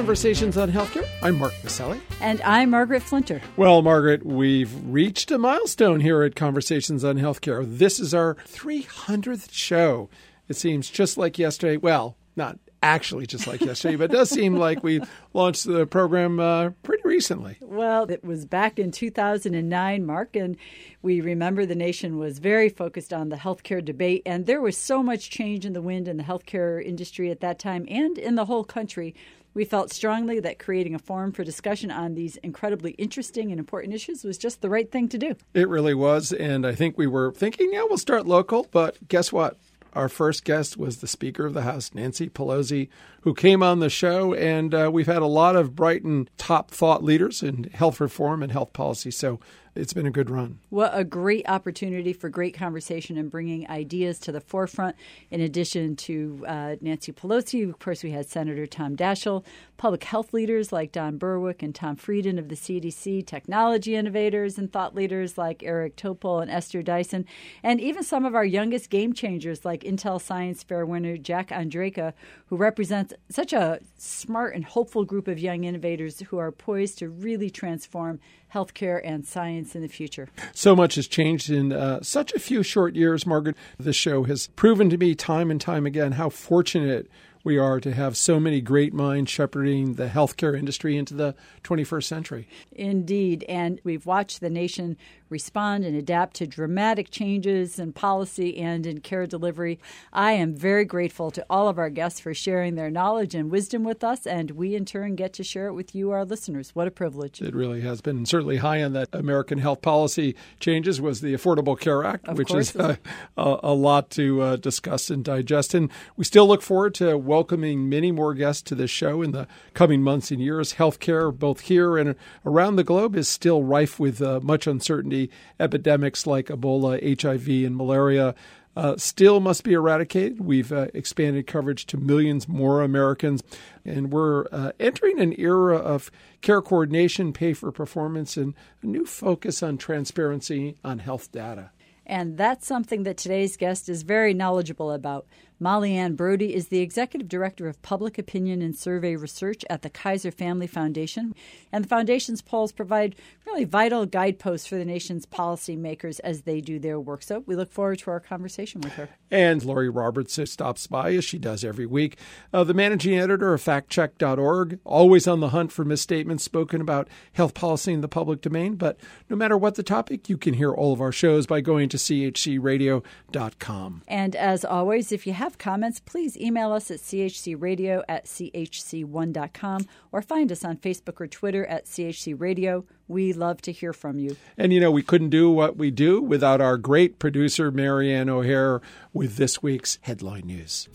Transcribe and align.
Conversations 0.00 0.56
on 0.56 0.72
Healthcare. 0.72 1.06
I'm 1.22 1.38
Mark 1.38 1.52
Masselli. 1.62 2.00
And 2.22 2.40
I'm 2.40 2.70
Margaret 2.70 3.02
Flinter. 3.02 3.42
Well, 3.58 3.82
Margaret, 3.82 4.24
we've 4.24 4.74
reached 4.86 5.30
a 5.30 5.36
milestone 5.36 6.00
here 6.00 6.22
at 6.22 6.34
Conversations 6.34 7.04
on 7.04 7.18
Healthcare. 7.18 7.62
This 7.66 8.00
is 8.00 8.14
our 8.14 8.36
300th 8.36 9.52
show. 9.52 10.08
It 10.48 10.56
seems 10.56 10.88
just 10.88 11.18
like 11.18 11.38
yesterday. 11.38 11.76
Well, 11.76 12.16
not 12.34 12.58
actually 12.82 13.26
just 13.26 13.46
like 13.46 13.60
yesterday, 13.60 13.96
but 13.96 14.04
it 14.04 14.14
does 14.14 14.30
seem 14.30 14.56
like 14.56 14.82
we 14.82 15.02
launched 15.34 15.64
the 15.66 15.86
program 15.86 16.40
uh, 16.40 16.70
pretty 16.82 17.02
recently. 17.04 17.58
Well, 17.60 18.10
it 18.10 18.24
was 18.24 18.46
back 18.46 18.78
in 18.78 18.92
2009, 18.92 20.06
Mark, 20.06 20.34
and 20.34 20.56
we 21.02 21.20
remember 21.20 21.66
the 21.66 21.74
nation 21.74 22.16
was 22.16 22.38
very 22.38 22.70
focused 22.70 23.12
on 23.12 23.28
the 23.28 23.36
healthcare 23.36 23.84
debate, 23.84 24.22
and 24.24 24.46
there 24.46 24.62
was 24.62 24.78
so 24.78 25.02
much 25.02 25.28
change 25.28 25.66
in 25.66 25.74
the 25.74 25.82
wind 25.82 26.08
in 26.08 26.16
the 26.16 26.22
healthcare 26.22 26.82
industry 26.82 27.30
at 27.30 27.40
that 27.40 27.58
time 27.58 27.84
and 27.88 28.16
in 28.16 28.34
the 28.34 28.46
whole 28.46 28.64
country. 28.64 29.14
We 29.52 29.64
felt 29.64 29.92
strongly 29.92 30.38
that 30.40 30.58
creating 30.58 30.94
a 30.94 30.98
forum 30.98 31.32
for 31.32 31.42
discussion 31.42 31.90
on 31.90 32.14
these 32.14 32.36
incredibly 32.36 32.92
interesting 32.92 33.50
and 33.50 33.58
important 33.58 33.94
issues 33.94 34.22
was 34.24 34.38
just 34.38 34.60
the 34.60 34.70
right 34.70 34.90
thing 34.90 35.08
to 35.08 35.18
do. 35.18 35.36
It 35.54 35.68
really 35.68 35.94
was. 35.94 36.32
And 36.32 36.66
I 36.66 36.74
think 36.74 36.96
we 36.96 37.06
were 37.06 37.32
thinking, 37.32 37.70
yeah, 37.72 37.84
we'll 37.88 37.98
start 37.98 38.26
local. 38.26 38.66
But 38.70 39.08
guess 39.08 39.32
what? 39.32 39.58
Our 39.92 40.08
first 40.08 40.44
guest 40.44 40.76
was 40.76 40.98
the 40.98 41.08
Speaker 41.08 41.46
of 41.46 41.54
the 41.54 41.62
House, 41.62 41.92
Nancy 41.92 42.28
Pelosi, 42.28 42.88
who 43.22 43.34
came 43.34 43.60
on 43.60 43.80
the 43.80 43.90
show. 43.90 44.32
And 44.34 44.72
uh, 44.72 44.88
we've 44.92 45.08
had 45.08 45.22
a 45.22 45.26
lot 45.26 45.56
of 45.56 45.74
Brighton 45.74 46.28
top 46.38 46.70
thought 46.70 47.02
leaders 47.02 47.42
in 47.42 47.64
health 47.64 48.00
reform 48.00 48.44
and 48.44 48.52
health 48.52 48.72
policy. 48.72 49.10
So 49.10 49.40
it's 49.80 49.92
been 49.94 50.06
a 50.06 50.10
good 50.10 50.28
run. 50.28 50.58
What 50.68 50.92
a 50.94 51.04
great 51.04 51.48
opportunity 51.48 52.12
for 52.12 52.28
great 52.28 52.54
conversation 52.54 53.16
and 53.16 53.30
bringing 53.30 53.68
ideas 53.68 54.18
to 54.20 54.32
the 54.32 54.40
forefront. 54.40 54.94
In 55.30 55.40
addition 55.40 55.96
to 55.96 56.44
uh, 56.46 56.76
Nancy 56.80 57.12
Pelosi, 57.12 57.68
of 57.68 57.78
course, 57.78 58.02
we 58.02 58.10
had 58.10 58.28
Senator 58.28 58.66
Tom 58.66 58.96
Daschle, 58.96 59.42
public 59.78 60.04
health 60.04 60.34
leaders 60.34 60.70
like 60.70 60.92
Don 60.92 61.16
Berwick 61.16 61.62
and 61.62 61.74
Tom 61.74 61.96
Frieden 61.96 62.38
of 62.38 62.50
the 62.50 62.54
CDC, 62.54 63.26
technology 63.26 63.96
innovators 63.96 64.58
and 64.58 64.70
thought 64.70 64.94
leaders 64.94 65.38
like 65.38 65.62
Eric 65.62 65.96
Topol 65.96 66.42
and 66.42 66.50
Esther 66.50 66.82
Dyson, 66.82 67.24
and 67.62 67.80
even 67.80 68.02
some 68.02 68.26
of 68.26 68.34
our 68.34 68.44
youngest 68.44 68.90
game 68.90 69.14
changers 69.14 69.64
like 69.64 69.82
Intel 69.82 70.20
Science 70.20 70.62
Fair 70.62 70.84
winner 70.84 71.16
Jack 71.16 71.48
Andraka, 71.48 72.12
who 72.46 72.56
represents 72.56 73.14
such 73.30 73.54
a 73.54 73.80
smart 73.96 74.54
and 74.54 74.64
hopeful 74.64 75.04
group 75.06 75.26
of 75.26 75.38
young 75.38 75.64
innovators 75.64 76.20
who 76.20 76.36
are 76.36 76.52
poised 76.52 76.98
to 76.98 77.08
really 77.08 77.48
transform 77.48 78.20
healthcare 78.52 79.00
and 79.04 79.26
science 79.26 79.74
in 79.74 79.82
the 79.82 79.88
future. 79.88 80.28
So 80.52 80.74
much 80.74 80.96
has 80.96 81.06
changed 81.06 81.50
in 81.50 81.72
uh, 81.72 82.02
such 82.02 82.32
a 82.32 82.38
few 82.38 82.62
short 82.62 82.94
years, 82.94 83.26
Margaret. 83.26 83.56
The 83.78 83.92
show 83.92 84.24
has 84.24 84.48
proven 84.48 84.90
to 84.90 84.98
me 84.98 85.14
time 85.14 85.50
and 85.50 85.60
time 85.60 85.86
again 85.86 86.12
how 86.12 86.28
fortunate 86.28 87.08
we 87.42 87.58
are 87.58 87.80
to 87.80 87.92
have 87.92 88.16
so 88.16 88.38
many 88.38 88.60
great 88.60 88.92
minds 88.92 89.30
shepherding 89.30 89.94
the 89.94 90.08
healthcare 90.08 90.58
industry 90.58 90.96
into 90.96 91.14
the 91.14 91.34
21st 91.64 92.04
century. 92.04 92.48
Indeed. 92.72 93.44
And 93.48 93.80
we've 93.82 94.04
watched 94.06 94.40
the 94.40 94.50
nation 94.50 94.96
respond 95.30 95.84
and 95.84 95.96
adapt 95.96 96.34
to 96.36 96.46
dramatic 96.46 97.10
changes 97.10 97.78
in 97.78 97.92
policy 97.92 98.58
and 98.58 98.86
in 98.86 99.00
care 99.00 99.26
delivery. 99.26 99.78
I 100.12 100.32
am 100.32 100.54
very 100.54 100.84
grateful 100.84 101.30
to 101.30 101.46
all 101.48 101.68
of 101.68 101.78
our 101.78 101.90
guests 101.90 102.20
for 102.20 102.34
sharing 102.34 102.74
their 102.74 102.90
knowledge 102.90 103.34
and 103.34 103.50
wisdom 103.50 103.84
with 103.84 104.02
us, 104.02 104.26
and 104.26 104.52
we 104.52 104.74
in 104.74 104.84
turn 104.84 105.14
get 105.14 105.32
to 105.34 105.44
share 105.44 105.68
it 105.68 105.74
with 105.74 105.94
you, 105.94 106.10
our 106.10 106.24
listeners. 106.24 106.70
What 106.74 106.88
a 106.88 106.90
privilege. 106.90 107.40
It 107.40 107.54
really 107.54 107.80
has 107.82 108.00
been. 108.00 108.26
Certainly 108.26 108.58
high 108.58 108.82
on 108.82 108.92
that 108.94 109.08
American 109.12 109.58
health 109.58 109.82
policy 109.82 110.34
changes 110.58 111.00
was 111.00 111.20
the 111.20 111.34
Affordable 111.34 111.78
Care 111.78 112.04
Act, 112.04 112.28
of 112.28 112.38
which 112.38 112.48
course. 112.48 112.74
is 112.74 112.76
uh, 112.76 112.96
a, 113.36 113.60
a, 113.64 113.74
lot 113.74 114.10
to 114.10 114.40
uh, 114.40 114.56
discuss 114.56 115.10
and 115.10 115.24
digest. 115.24 115.74
And 115.74 115.90
we 116.16 116.24
still 116.24 116.46
look 116.46 116.62
forward 116.62 116.94
to 116.96 117.16
welcoming 117.16 117.88
many 117.88 118.12
more 118.12 118.34
guests 118.34 118.62
to 118.62 118.74
this 118.74 118.90
show 118.90 119.22
in 119.22 119.32
the 119.32 119.46
coming 119.74 120.02
months 120.02 120.30
and 120.30 120.40
years. 120.40 120.74
Healthcare, 120.74 121.36
both 121.36 121.60
here 121.60 121.96
and 121.96 122.14
around 122.46 122.76
the 122.76 122.84
globe, 122.84 123.16
is 123.16 123.28
still 123.28 123.62
rife 123.62 123.98
with 123.98 124.22
uh, 124.22 124.40
much 124.42 124.66
uncertainty. 124.66 125.19
Epidemics 125.58 126.26
like 126.26 126.46
Ebola, 126.46 127.20
HIV, 127.20 127.66
and 127.66 127.76
malaria 127.76 128.34
uh, 128.76 128.96
still 128.96 129.40
must 129.40 129.64
be 129.64 129.72
eradicated. 129.72 130.40
We've 130.40 130.72
uh, 130.72 130.86
expanded 130.94 131.46
coverage 131.46 131.86
to 131.86 131.96
millions 131.96 132.48
more 132.48 132.82
Americans, 132.82 133.42
and 133.84 134.12
we're 134.12 134.46
uh, 134.52 134.72
entering 134.78 135.18
an 135.20 135.34
era 135.38 135.76
of 135.76 136.10
care 136.40 136.62
coordination, 136.62 137.32
pay 137.32 137.52
for 137.52 137.72
performance, 137.72 138.36
and 138.36 138.54
a 138.82 138.86
new 138.86 139.04
focus 139.04 139.62
on 139.62 139.76
transparency 139.76 140.76
on 140.84 141.00
health 141.00 141.32
data. 141.32 141.70
And 142.06 142.36
that's 142.36 142.66
something 142.66 143.04
that 143.04 143.16
today's 143.16 143.56
guest 143.56 143.88
is 143.88 144.02
very 144.02 144.34
knowledgeable 144.34 144.90
about. 144.90 145.26
Mollyann 145.60 146.16
Brodie 146.16 146.54
is 146.54 146.68
the 146.68 146.80
Executive 146.80 147.28
Director 147.28 147.68
of 147.68 147.80
Public 147.82 148.18
Opinion 148.18 148.62
and 148.62 148.74
Survey 148.74 149.14
Research 149.14 149.62
at 149.68 149.82
the 149.82 149.90
Kaiser 149.90 150.30
Family 150.30 150.66
Foundation. 150.66 151.34
And 151.70 151.84
the 151.84 151.88
foundation's 151.88 152.40
polls 152.40 152.72
provide 152.72 153.14
really 153.46 153.64
vital 153.64 154.06
guideposts 154.06 154.66
for 154.66 154.76
the 154.76 154.86
nation's 154.86 155.26
policymakers 155.26 156.18
as 156.24 156.42
they 156.42 156.62
do 156.62 156.78
their 156.78 156.98
work. 156.98 157.22
So 157.22 157.44
we 157.46 157.56
look 157.56 157.70
forward 157.70 157.98
to 158.00 158.10
our 158.10 158.20
conversation 158.20 158.80
with 158.80 158.94
her. 158.94 159.10
And 159.30 159.62
Lori 159.62 159.90
Robertson 159.90 160.46
stops 160.46 160.86
by, 160.86 161.12
as 161.12 161.24
she 161.24 161.38
does 161.38 161.62
every 161.62 161.86
week, 161.86 162.16
uh, 162.54 162.64
the 162.64 162.72
managing 162.72 163.18
editor 163.18 163.52
of 163.52 163.62
factcheck.org, 163.62 164.78
always 164.84 165.28
on 165.28 165.40
the 165.40 165.50
hunt 165.50 165.72
for 165.72 165.84
misstatements 165.84 166.42
spoken 166.42 166.80
about 166.80 167.06
health 167.34 167.52
policy 167.52 167.92
in 167.92 168.00
the 168.00 168.08
public 168.08 168.40
domain. 168.40 168.76
But 168.76 168.98
no 169.28 169.36
matter 169.36 169.58
what 169.58 169.74
the 169.74 169.82
topic, 169.82 170.30
you 170.30 170.38
can 170.38 170.54
hear 170.54 170.72
all 170.72 170.94
of 170.94 171.00
our 171.00 171.12
shows 171.12 171.46
by 171.46 171.60
going 171.60 171.90
to 171.90 171.98
chcradio.com. 171.98 174.02
And 174.08 174.36
as 174.36 174.64
always, 174.64 175.12
if 175.12 175.26
you 175.26 175.34
have 175.34 175.49
comments, 175.58 176.00
please 176.00 176.36
email 176.36 176.72
us 176.72 176.90
at 176.90 176.98
chcradio 176.98 178.02
at 178.08 178.26
chc1.com 178.26 179.86
or 180.12 180.22
find 180.22 180.52
us 180.52 180.64
on 180.64 180.76
Facebook 180.76 181.20
or 181.20 181.26
Twitter 181.26 181.66
at 181.66 181.86
chcradio. 181.86 182.84
We 183.08 183.32
love 183.32 183.60
to 183.62 183.72
hear 183.72 183.92
from 183.92 184.18
you. 184.18 184.36
And 184.56 184.72
you 184.72 184.80
know, 184.80 184.90
we 184.90 185.02
couldn't 185.02 185.30
do 185.30 185.50
what 185.50 185.76
we 185.76 185.90
do 185.90 186.20
without 186.20 186.60
our 186.60 186.76
great 186.76 187.18
producer, 187.18 187.70
Marianne 187.70 188.28
O'Hare, 188.28 188.80
with 189.12 189.36
this 189.36 189.62
week's 189.62 189.98
headline 190.02 190.46
news. 190.46 190.88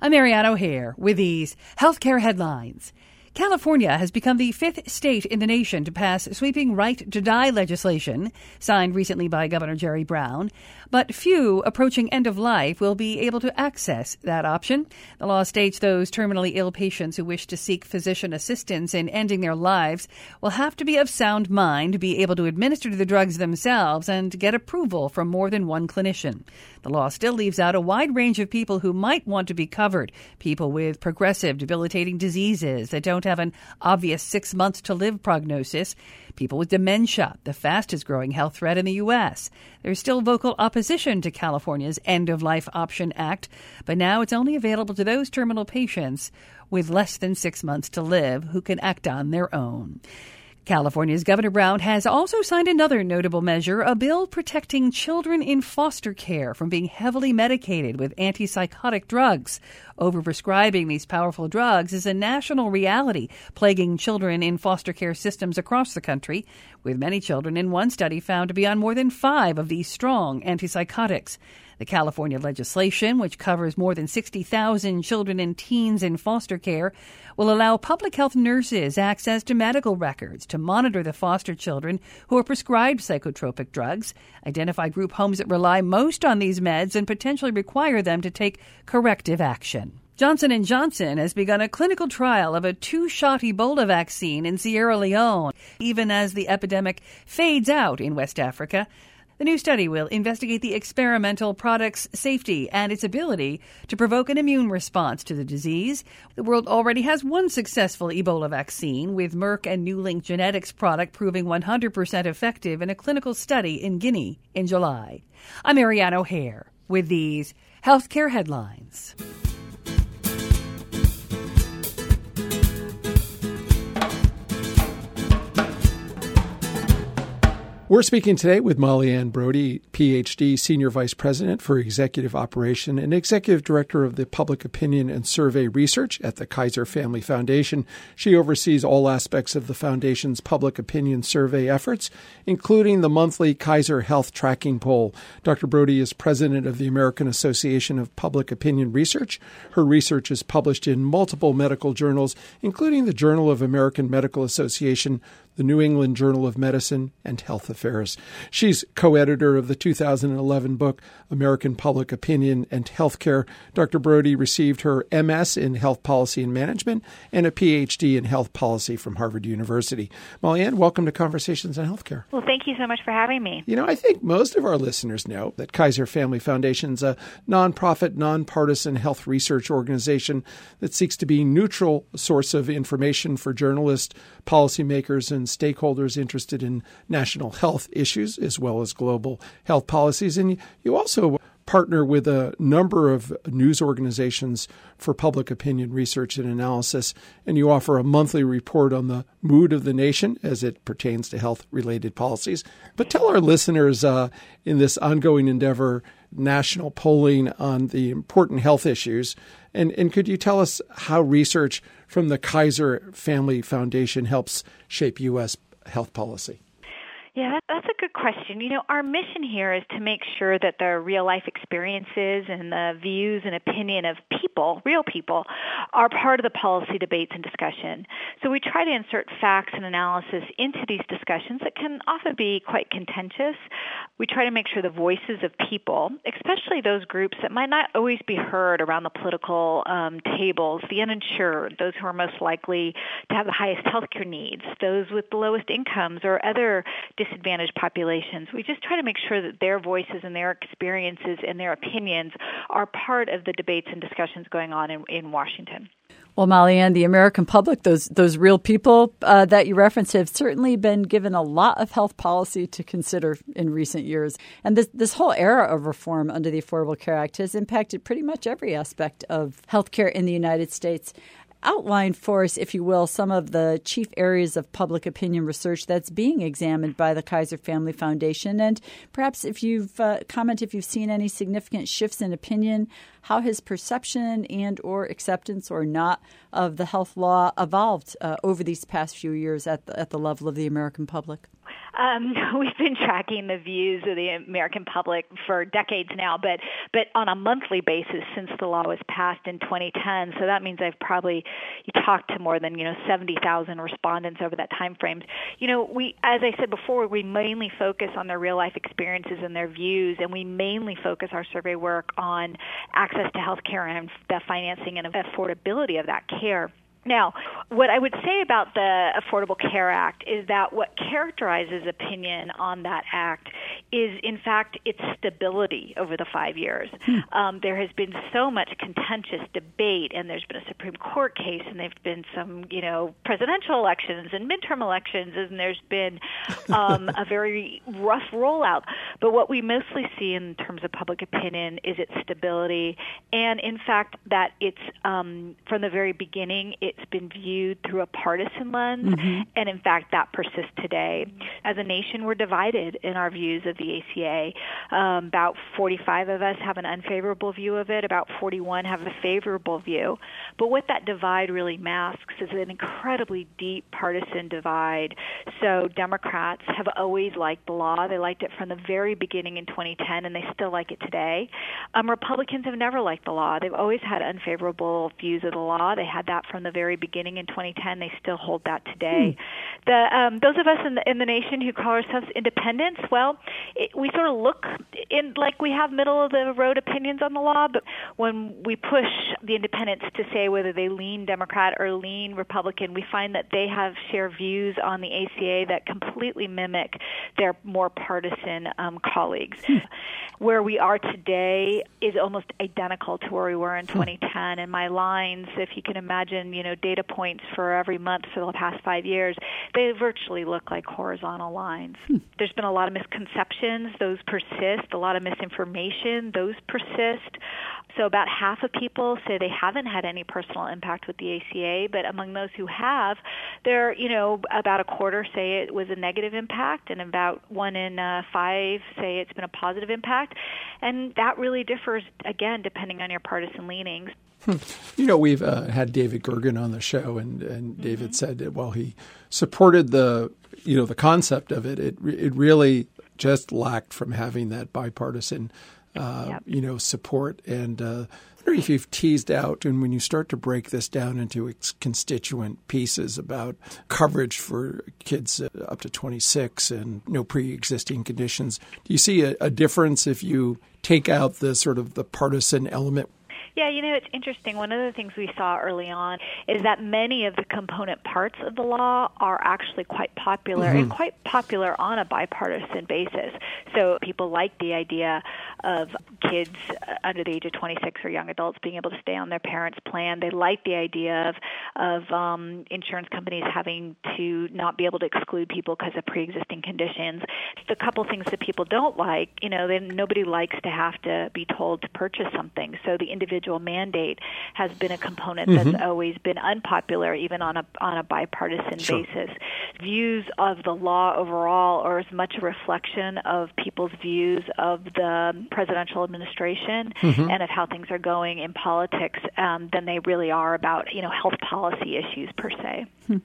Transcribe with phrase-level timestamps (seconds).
[0.00, 2.94] I'm Marianne O'Hare with these healthcare headlines.
[3.38, 7.50] California has become the fifth state in the nation to pass sweeping right to die
[7.50, 10.50] legislation, signed recently by Governor Jerry Brown.
[10.90, 14.86] But few approaching end of life will be able to access that option.
[15.18, 19.42] The law states those terminally ill patients who wish to seek physician assistance in ending
[19.42, 20.08] their lives
[20.40, 24.40] will have to be of sound mind, be able to administer the drugs themselves, and
[24.40, 26.44] get approval from more than one clinician.
[26.80, 29.66] The law still leaves out a wide range of people who might want to be
[29.66, 35.22] covered people with progressive, debilitating diseases that don't have an obvious six months to live
[35.22, 35.94] prognosis,
[36.34, 39.50] people with dementia, the fastest growing health threat in the U.S.
[39.82, 43.48] There's still vocal opposition to California's End of Life Option Act,
[43.84, 46.32] but now it's only available to those terminal patients
[46.68, 50.00] with less than six months to live who can act on their own.
[50.68, 56.12] California's Governor Brown has also signed another notable measure, a bill protecting children in foster
[56.12, 59.60] care from being heavily medicated with antipsychotic drugs.
[59.98, 65.94] Overprescribing these powerful drugs is a national reality plaguing children in foster care systems across
[65.94, 66.44] the country,
[66.82, 69.88] with many children in one study found to be on more than five of these
[69.88, 71.38] strong antipsychotics.
[71.78, 76.92] The California legislation, which covers more than 60,000 children and teens in foster care,
[77.36, 82.36] will allow public health nurses access to medical records to monitor the foster children who
[82.36, 84.12] are prescribed psychotropic drugs,
[84.44, 88.60] identify group homes that rely most on these meds, and potentially require them to take
[88.84, 90.00] corrective action.
[90.16, 94.96] Johnson & Johnson has begun a clinical trial of a two-shot Ebola vaccine in Sierra
[94.98, 98.88] Leone, even as the epidemic fades out in West Africa.
[99.38, 104.36] The new study will investigate the experimental product's safety and its ability to provoke an
[104.36, 106.02] immune response to the disease.
[106.34, 111.44] The world already has one successful Ebola vaccine, with Merck and Newlink Genetics product proving
[111.44, 115.22] 100% effective in a clinical study in Guinea in July.
[115.64, 119.14] I'm Marianne O'Hare with these healthcare headlines.
[127.90, 133.64] We're speaking today with Mollyann Brodie, PhD, Senior Vice President for Executive Operation and Executive
[133.64, 137.86] Director of the Public Opinion and Survey Research at the Kaiser Family Foundation.
[138.14, 142.10] She oversees all aspects of the Foundation's public opinion survey efforts,
[142.44, 145.14] including the monthly Kaiser Health Tracking Poll.
[145.42, 145.66] Dr.
[145.66, 149.40] Brodie is President of the American Association of Public Opinion Research.
[149.70, 155.22] Her research is published in multiple medical journals, including the Journal of American Medical Association,
[155.58, 158.16] the New England Journal of Medicine, and Health Affairs.
[158.48, 161.02] She's co editor of the 2011 book,
[161.32, 163.44] American Public Opinion and Healthcare.
[163.74, 163.98] Dr.
[163.98, 167.02] Brodie received her MS in Health Policy and Management
[167.32, 170.12] and a PhD in Health Policy from Harvard University.
[170.44, 172.22] Mollyann, welcome to Conversations on Healthcare.
[172.30, 173.64] Well, thank you so much for having me.
[173.66, 177.16] You know, I think most of our listeners know that Kaiser Family Foundation is a
[177.48, 180.44] nonprofit, nonpartisan health research organization
[180.78, 184.14] that seeks to be neutral source of information for journalists,
[184.46, 190.38] policymakers, and stakeholders interested in national health issues as well as global health policies.
[190.38, 191.37] And you also
[191.68, 197.12] partner with a number of news organizations for public opinion research and analysis,
[197.44, 201.28] and you offer a monthly report on the mood of the nation as it pertains
[201.28, 202.64] to health related policies.
[202.96, 204.30] But tell our listeners uh,
[204.64, 209.36] in this ongoing endeavor, national polling on the important health issues,
[209.74, 215.20] and, and could you tell us how research from the Kaiser Family Foundation helps shape
[215.20, 215.58] U.S.
[215.84, 216.62] health policy?
[217.38, 218.60] Yeah, that's a good question.
[218.60, 222.72] You know, our mission here is to make sure that the real life experiences and
[222.72, 225.44] the views and opinion of people, real people,
[225.92, 228.06] are part of the policy debates and discussion.
[228.42, 232.60] So we try to insert facts and analysis into these discussions that can often be
[232.66, 233.54] quite contentious.
[234.18, 237.90] We try to make sure the voices of people, especially those groups that might not
[237.94, 242.94] always be heard around the political um, tables, the uninsured, those who are most likely
[243.30, 246.82] to have the highest healthcare needs, those with the lowest incomes, or other
[247.28, 248.48] disadvantaged populations.
[248.52, 252.32] We just try to make sure that their voices and their experiences and their opinions
[252.70, 255.88] are part of the debates and discussions going on in, in Washington.
[256.38, 260.76] Well, Mollyann, the American public, those those real people uh, that you referenced, have certainly
[260.76, 264.38] been given a lot of health policy to consider in recent years.
[264.62, 268.22] And this this whole era of reform under the Affordable Care Act has impacted pretty
[268.22, 271.12] much every aspect of healthcare in the United States
[271.62, 275.86] outline for us, if you will, some of the chief areas of public opinion research
[275.86, 278.80] that's being examined by the Kaiser Family Foundation, and
[279.12, 282.88] perhaps if you've uh, comment if you've seen any significant shifts in opinion,
[283.22, 286.22] how has perception and or acceptance or not
[286.52, 290.18] of the health law evolved uh, over these past few years at the, at the
[290.18, 291.48] level of the American public?
[291.98, 296.60] Um, we've been tracking the views of the American public for decades now, but
[296.92, 300.34] but on a monthly basis since the law was passed in 2010.
[300.38, 301.44] So that means I've probably
[302.04, 305.22] talked to more than you know 70,000 respondents over that time frame.
[305.58, 309.38] You know, we as I said before, we mainly focus on their real life experiences
[309.42, 312.56] and their views, and we mainly focus our survey work on
[312.94, 316.72] access to health care and the financing and affordability of that care.
[317.08, 317.32] Now,
[317.70, 322.82] what I would say about the Affordable Care Act is that what characterizes opinion on
[322.82, 323.48] that act
[323.90, 326.90] is, in fact, its stability over the five years.
[327.04, 327.18] Hmm.
[327.32, 331.62] Um, there has been so much contentious debate, and there's been a Supreme Court case,
[331.66, 336.20] and there's been some, you know, presidential elections and midterm elections, and there's been
[336.68, 338.82] um, a very rough rollout.
[339.20, 342.98] But what we mostly see in terms of public opinion is its stability,
[343.32, 348.06] and in fact, that it's um, from the very beginning it's been viewed through a
[348.06, 349.42] partisan lens, mm-hmm.
[349.56, 351.26] and in fact, that persists today.
[351.64, 354.96] As a nation, we're divided in our views of the ACA.
[354.96, 359.14] Um, about 45 of us have an unfavorable view of it, about 41 have a
[359.22, 360.18] favorable view.
[360.58, 365.14] But what that divide really masks is an incredibly deep partisan divide.
[365.60, 368.08] So, Democrats have always liked the law.
[368.08, 371.48] They liked it from the very beginning in 2010, and they still like it today.
[371.94, 373.58] Um, Republicans have never liked the law.
[373.60, 375.94] They've always had unfavorable views of the law.
[375.94, 377.98] They had that from the very beginning in 2010.
[377.98, 379.36] They still hold that today.
[379.36, 379.90] Hmm.
[379.90, 383.38] the um, those of us in the in the nation who call ourselves independents, well,
[383.76, 384.64] it, we sort of look
[385.10, 387.82] in like we have middle of the road opinions on the law, but
[388.16, 389.10] when we push
[389.42, 393.66] the independents to say whether they lean Democrat or lean Republican, we find that they
[393.68, 397.00] have share views on the ACA that completely mimic
[397.36, 399.58] their more partisan um, colleagues.
[399.66, 399.78] Hmm.
[400.38, 404.60] Where we are today is almost identical to where we were in 2010, hmm.
[404.60, 408.44] and my lines, if you can imagine, you know, data points for every month for
[408.44, 409.36] the past five years,
[409.74, 411.96] they virtually look like horizontal lines.
[412.06, 412.16] Hmm.
[412.38, 414.92] There's been a lot of misconceptions; those persist.
[414.92, 417.36] A lot of misinformation; those persist.
[417.96, 421.88] So about half of people say they haven't had any personal impact with the ACA,
[421.90, 423.16] but among those who have,
[423.64, 427.74] there, you know, about a quarter say it was a negative impact, and about one
[427.74, 430.34] in uh, five say it's been a positive impact,
[430.80, 434.10] and that really differs again depending on your partisan leanings.
[434.44, 434.56] Hmm.
[434.96, 437.82] You know, we've uh, had David Gergen on the show, and, and mm-hmm.
[437.82, 438.94] David said that while he
[439.30, 440.32] supported the
[440.64, 445.50] you know the concept of it, it it really just lacked from having that bipartisan
[445.98, 446.42] uh, yep.
[446.46, 447.42] you know, support.
[447.46, 450.88] And uh, I wonder if you've teased out, and when you start to break this
[450.88, 453.56] down into its constituent pieces about
[453.88, 459.34] coverage for kids uh, up to 26 and no pre-existing conditions, do you see a,
[459.40, 463.10] a difference if you take out the sort of the partisan element
[463.58, 464.56] yeah, you know, it's interesting.
[464.56, 468.36] One of the things we saw early on is that many of the component parts
[468.46, 470.78] of the law are actually quite popular mm-hmm.
[470.78, 473.32] and quite popular on a bipartisan basis.
[473.74, 475.24] So people like the idea
[475.64, 475.88] of
[476.30, 476.50] kids
[477.04, 479.78] under the age of 26 or young adults being able to stay on their parents'
[479.86, 480.20] plan.
[480.20, 481.34] They like the idea of
[481.76, 486.62] of um, insurance companies having to not be able to exclude people because of pre-existing
[486.62, 487.22] conditions.
[487.68, 491.30] The couple things that people don't like, you know, then nobody likes to have to
[491.34, 492.78] be told to purchase something.
[492.84, 494.18] So the individual mandate
[494.54, 495.72] has been a component mm-hmm.
[495.72, 499.04] that's always been unpopular, even on a on a bipartisan sure.
[499.04, 499.30] basis.
[499.80, 505.46] Views of the law overall are as much a reflection of people's views of the
[505.50, 507.30] presidential administration mm-hmm.
[507.30, 511.02] and of how things are going in politics um, than they really are about you
[511.02, 512.86] know health policy issues per se.
[513.06, 513.18] Hmm.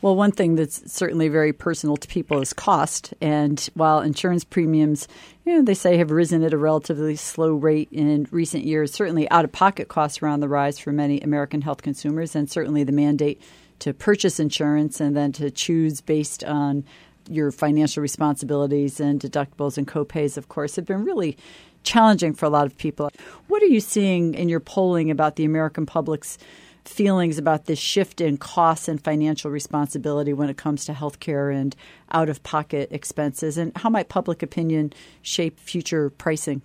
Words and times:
Well, 0.00 0.16
one 0.16 0.32
thing 0.32 0.56
that's 0.56 0.92
certainly 0.92 1.28
very 1.28 1.52
personal 1.52 1.96
to 1.96 2.08
people 2.08 2.40
is 2.40 2.52
cost. 2.52 3.14
And 3.20 3.60
while 3.74 4.00
insurance 4.00 4.42
premiums, 4.42 5.06
you 5.44 5.54
know, 5.54 5.62
they 5.62 5.74
say 5.74 5.96
have 5.96 6.10
risen 6.10 6.42
at 6.42 6.52
a 6.52 6.58
relatively 6.58 7.14
slow 7.14 7.54
rate 7.54 7.88
in 7.92 8.26
recent 8.32 8.64
years, 8.64 8.92
certainly 8.92 9.30
out 9.30 9.44
of 9.44 9.52
pocket 9.52 9.86
costs 9.86 10.20
are 10.20 10.26
on 10.26 10.40
the 10.40 10.48
rise 10.48 10.76
for 10.76 10.90
many 10.90 11.20
American 11.20 11.62
health 11.62 11.82
consumers, 11.82 12.34
and 12.34 12.50
certainly 12.50 12.82
the 12.82 12.90
mandate 12.90 13.40
to 13.78 13.94
purchase 13.94 14.40
insurance 14.40 15.00
and 15.00 15.16
then 15.16 15.30
to 15.32 15.52
choose 15.52 16.00
based 16.00 16.42
on 16.42 16.84
your 17.28 17.50
financial 17.50 18.02
responsibilities 18.02 19.00
and 19.00 19.20
deductibles 19.20 19.78
and 19.78 19.86
copays, 19.86 20.36
of 20.36 20.48
course, 20.48 20.76
have 20.76 20.86
been 20.86 21.04
really 21.04 21.36
challenging 21.82 22.34
for 22.34 22.46
a 22.46 22.50
lot 22.50 22.66
of 22.66 22.76
people. 22.76 23.10
What 23.48 23.62
are 23.62 23.66
you 23.66 23.80
seeing 23.80 24.34
in 24.34 24.48
your 24.48 24.60
polling 24.60 25.10
about 25.10 25.36
the 25.36 25.44
American 25.44 25.86
public's 25.86 26.38
feelings 26.84 27.38
about 27.38 27.66
this 27.66 27.78
shift 27.78 28.20
in 28.20 28.36
costs 28.36 28.88
and 28.88 29.02
financial 29.02 29.50
responsibility 29.50 30.32
when 30.32 30.48
it 30.48 30.56
comes 30.56 30.84
to 30.84 30.92
healthcare 30.92 31.54
and 31.54 31.76
out 32.10 32.28
of 32.28 32.42
pocket 32.42 32.88
expenses? 32.90 33.58
And 33.58 33.76
how 33.76 33.90
might 33.90 34.08
public 34.08 34.42
opinion 34.42 34.92
shape 35.22 35.58
future 35.58 36.10
pricing? 36.10 36.62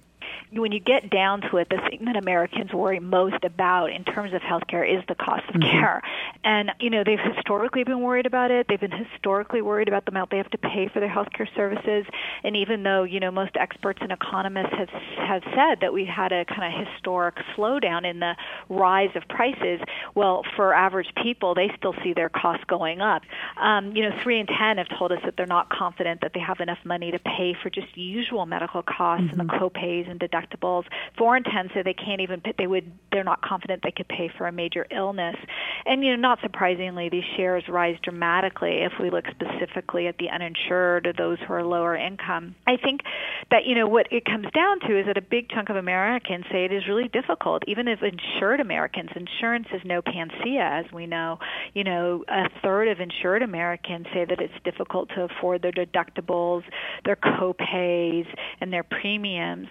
When 0.51 0.71
you 0.71 0.79
get 0.79 1.09
down 1.09 1.41
to 1.41 1.57
it, 1.57 1.67
the 1.69 1.77
thing 1.89 2.05
that 2.05 2.15
Americans 2.15 2.71
worry 2.73 2.99
most 2.99 3.43
about 3.43 3.91
in 3.91 4.03
terms 4.03 4.33
of 4.33 4.41
healthcare 4.41 4.87
is 4.87 5.03
the 5.07 5.15
cost 5.15 5.43
of 5.49 5.55
mm-hmm. 5.55 5.71
care. 5.71 6.01
And, 6.43 6.71
you 6.79 6.89
know, 6.89 7.03
they've 7.05 7.19
historically 7.19 7.83
been 7.83 8.01
worried 8.01 8.25
about 8.25 8.51
it. 8.51 8.67
They've 8.69 8.79
been 8.79 8.91
historically 8.91 9.61
worried 9.61 9.87
about 9.87 10.05
the 10.05 10.11
amount 10.11 10.31
they 10.31 10.37
have 10.37 10.51
to 10.51 10.57
pay 10.57 10.89
for 10.91 10.99
their 10.99 11.09
healthcare 11.09 11.47
services. 11.55 12.05
And 12.43 12.55
even 12.55 12.83
though, 12.83 13.03
you 13.03 13.19
know, 13.19 13.31
most 13.31 13.55
experts 13.55 13.99
and 14.01 14.11
economists 14.11 14.73
have, 14.77 14.89
have 15.17 15.43
said 15.55 15.79
that 15.81 15.93
we 15.93 16.05
had 16.05 16.31
a 16.31 16.45
kind 16.45 16.73
of 16.73 16.87
historic 16.87 17.35
slowdown 17.55 18.09
in 18.09 18.19
the 18.19 18.35
rise 18.69 19.11
of 19.15 19.23
prices, 19.27 19.81
well, 20.15 20.43
for 20.55 20.73
average 20.73 21.07
people, 21.21 21.55
they 21.55 21.69
still 21.77 21.93
see 22.03 22.13
their 22.13 22.29
costs 22.29 22.63
going 22.67 23.01
up. 23.01 23.23
Um, 23.61 23.95
you 23.95 24.03
know, 24.03 24.17
3 24.23 24.39
in 24.39 24.47
10 24.47 24.77
have 24.77 24.87
told 24.97 25.11
us 25.11 25.19
that 25.25 25.35
they're 25.37 25.45
not 25.45 25.69
confident 25.69 26.21
that 26.21 26.31
they 26.33 26.39
have 26.39 26.59
enough 26.59 26.79
money 26.83 27.11
to 27.11 27.19
pay 27.19 27.55
for 27.61 27.69
just 27.69 27.95
usual 27.97 28.45
medical 28.45 28.81
costs 28.81 29.25
mm-hmm. 29.25 29.39
and 29.39 29.49
the 29.49 29.53
mm-hmm. 29.53 29.63
copays 29.63 30.09
and 30.09 30.19
deductibles. 30.27 30.83
Four 31.17 31.37
in 31.37 31.43
ten 31.43 31.69
say 31.73 31.81
they 31.83 31.93
can't 31.93 32.21
even 32.21 32.41
they 32.57 32.67
would 32.67 32.91
they're 33.11 33.23
not 33.23 33.41
confident 33.41 33.83
they 33.83 33.91
could 33.91 34.07
pay 34.07 34.29
for 34.37 34.47
a 34.47 34.51
major 34.51 34.85
illness. 34.91 35.35
And 35.85 36.03
you 36.03 36.11
know, 36.11 36.21
not 36.21 36.39
surprisingly, 36.41 37.09
these 37.09 37.23
shares 37.35 37.63
rise 37.67 37.97
dramatically 38.03 38.83
if 38.83 38.93
we 38.99 39.09
look 39.09 39.25
specifically 39.29 40.07
at 40.07 40.17
the 40.17 40.29
uninsured 40.29 41.07
or 41.07 41.13
those 41.13 41.37
who 41.47 41.53
are 41.53 41.63
lower 41.63 41.95
income. 41.95 42.55
I 42.67 42.77
think 42.77 43.01
that 43.51 43.65
you 43.65 43.75
know 43.75 43.87
what 43.87 44.07
it 44.11 44.25
comes 44.25 44.47
down 44.53 44.79
to 44.81 44.99
is 44.99 45.05
that 45.07 45.17
a 45.17 45.21
big 45.21 45.49
chunk 45.49 45.69
of 45.69 45.75
Americans 45.75 46.45
say 46.51 46.65
it 46.65 46.73
is 46.73 46.87
really 46.87 47.07
difficult, 47.07 47.63
even 47.67 47.87
if 47.87 47.99
insured 48.01 48.59
Americans. 48.59 49.09
Insurance 49.15 49.67
is 49.73 49.81
no 49.85 50.01
panacea, 50.01 50.61
as 50.61 50.91
we 50.91 51.07
know. 51.07 51.39
You 51.73 51.83
know, 51.83 52.23
a 52.27 52.49
third 52.61 52.87
of 52.87 52.99
insured 52.99 53.41
Americans 53.41 54.07
say 54.13 54.25
that 54.25 54.39
it's 54.41 54.53
difficult 54.63 55.09
to 55.09 55.23
afford 55.23 55.61
their 55.61 55.71
deductibles, 55.71 56.63
their 57.05 57.15
co-pays, 57.15 58.25
and 58.61 58.71
their 58.71 58.83
premiums. 58.83 59.67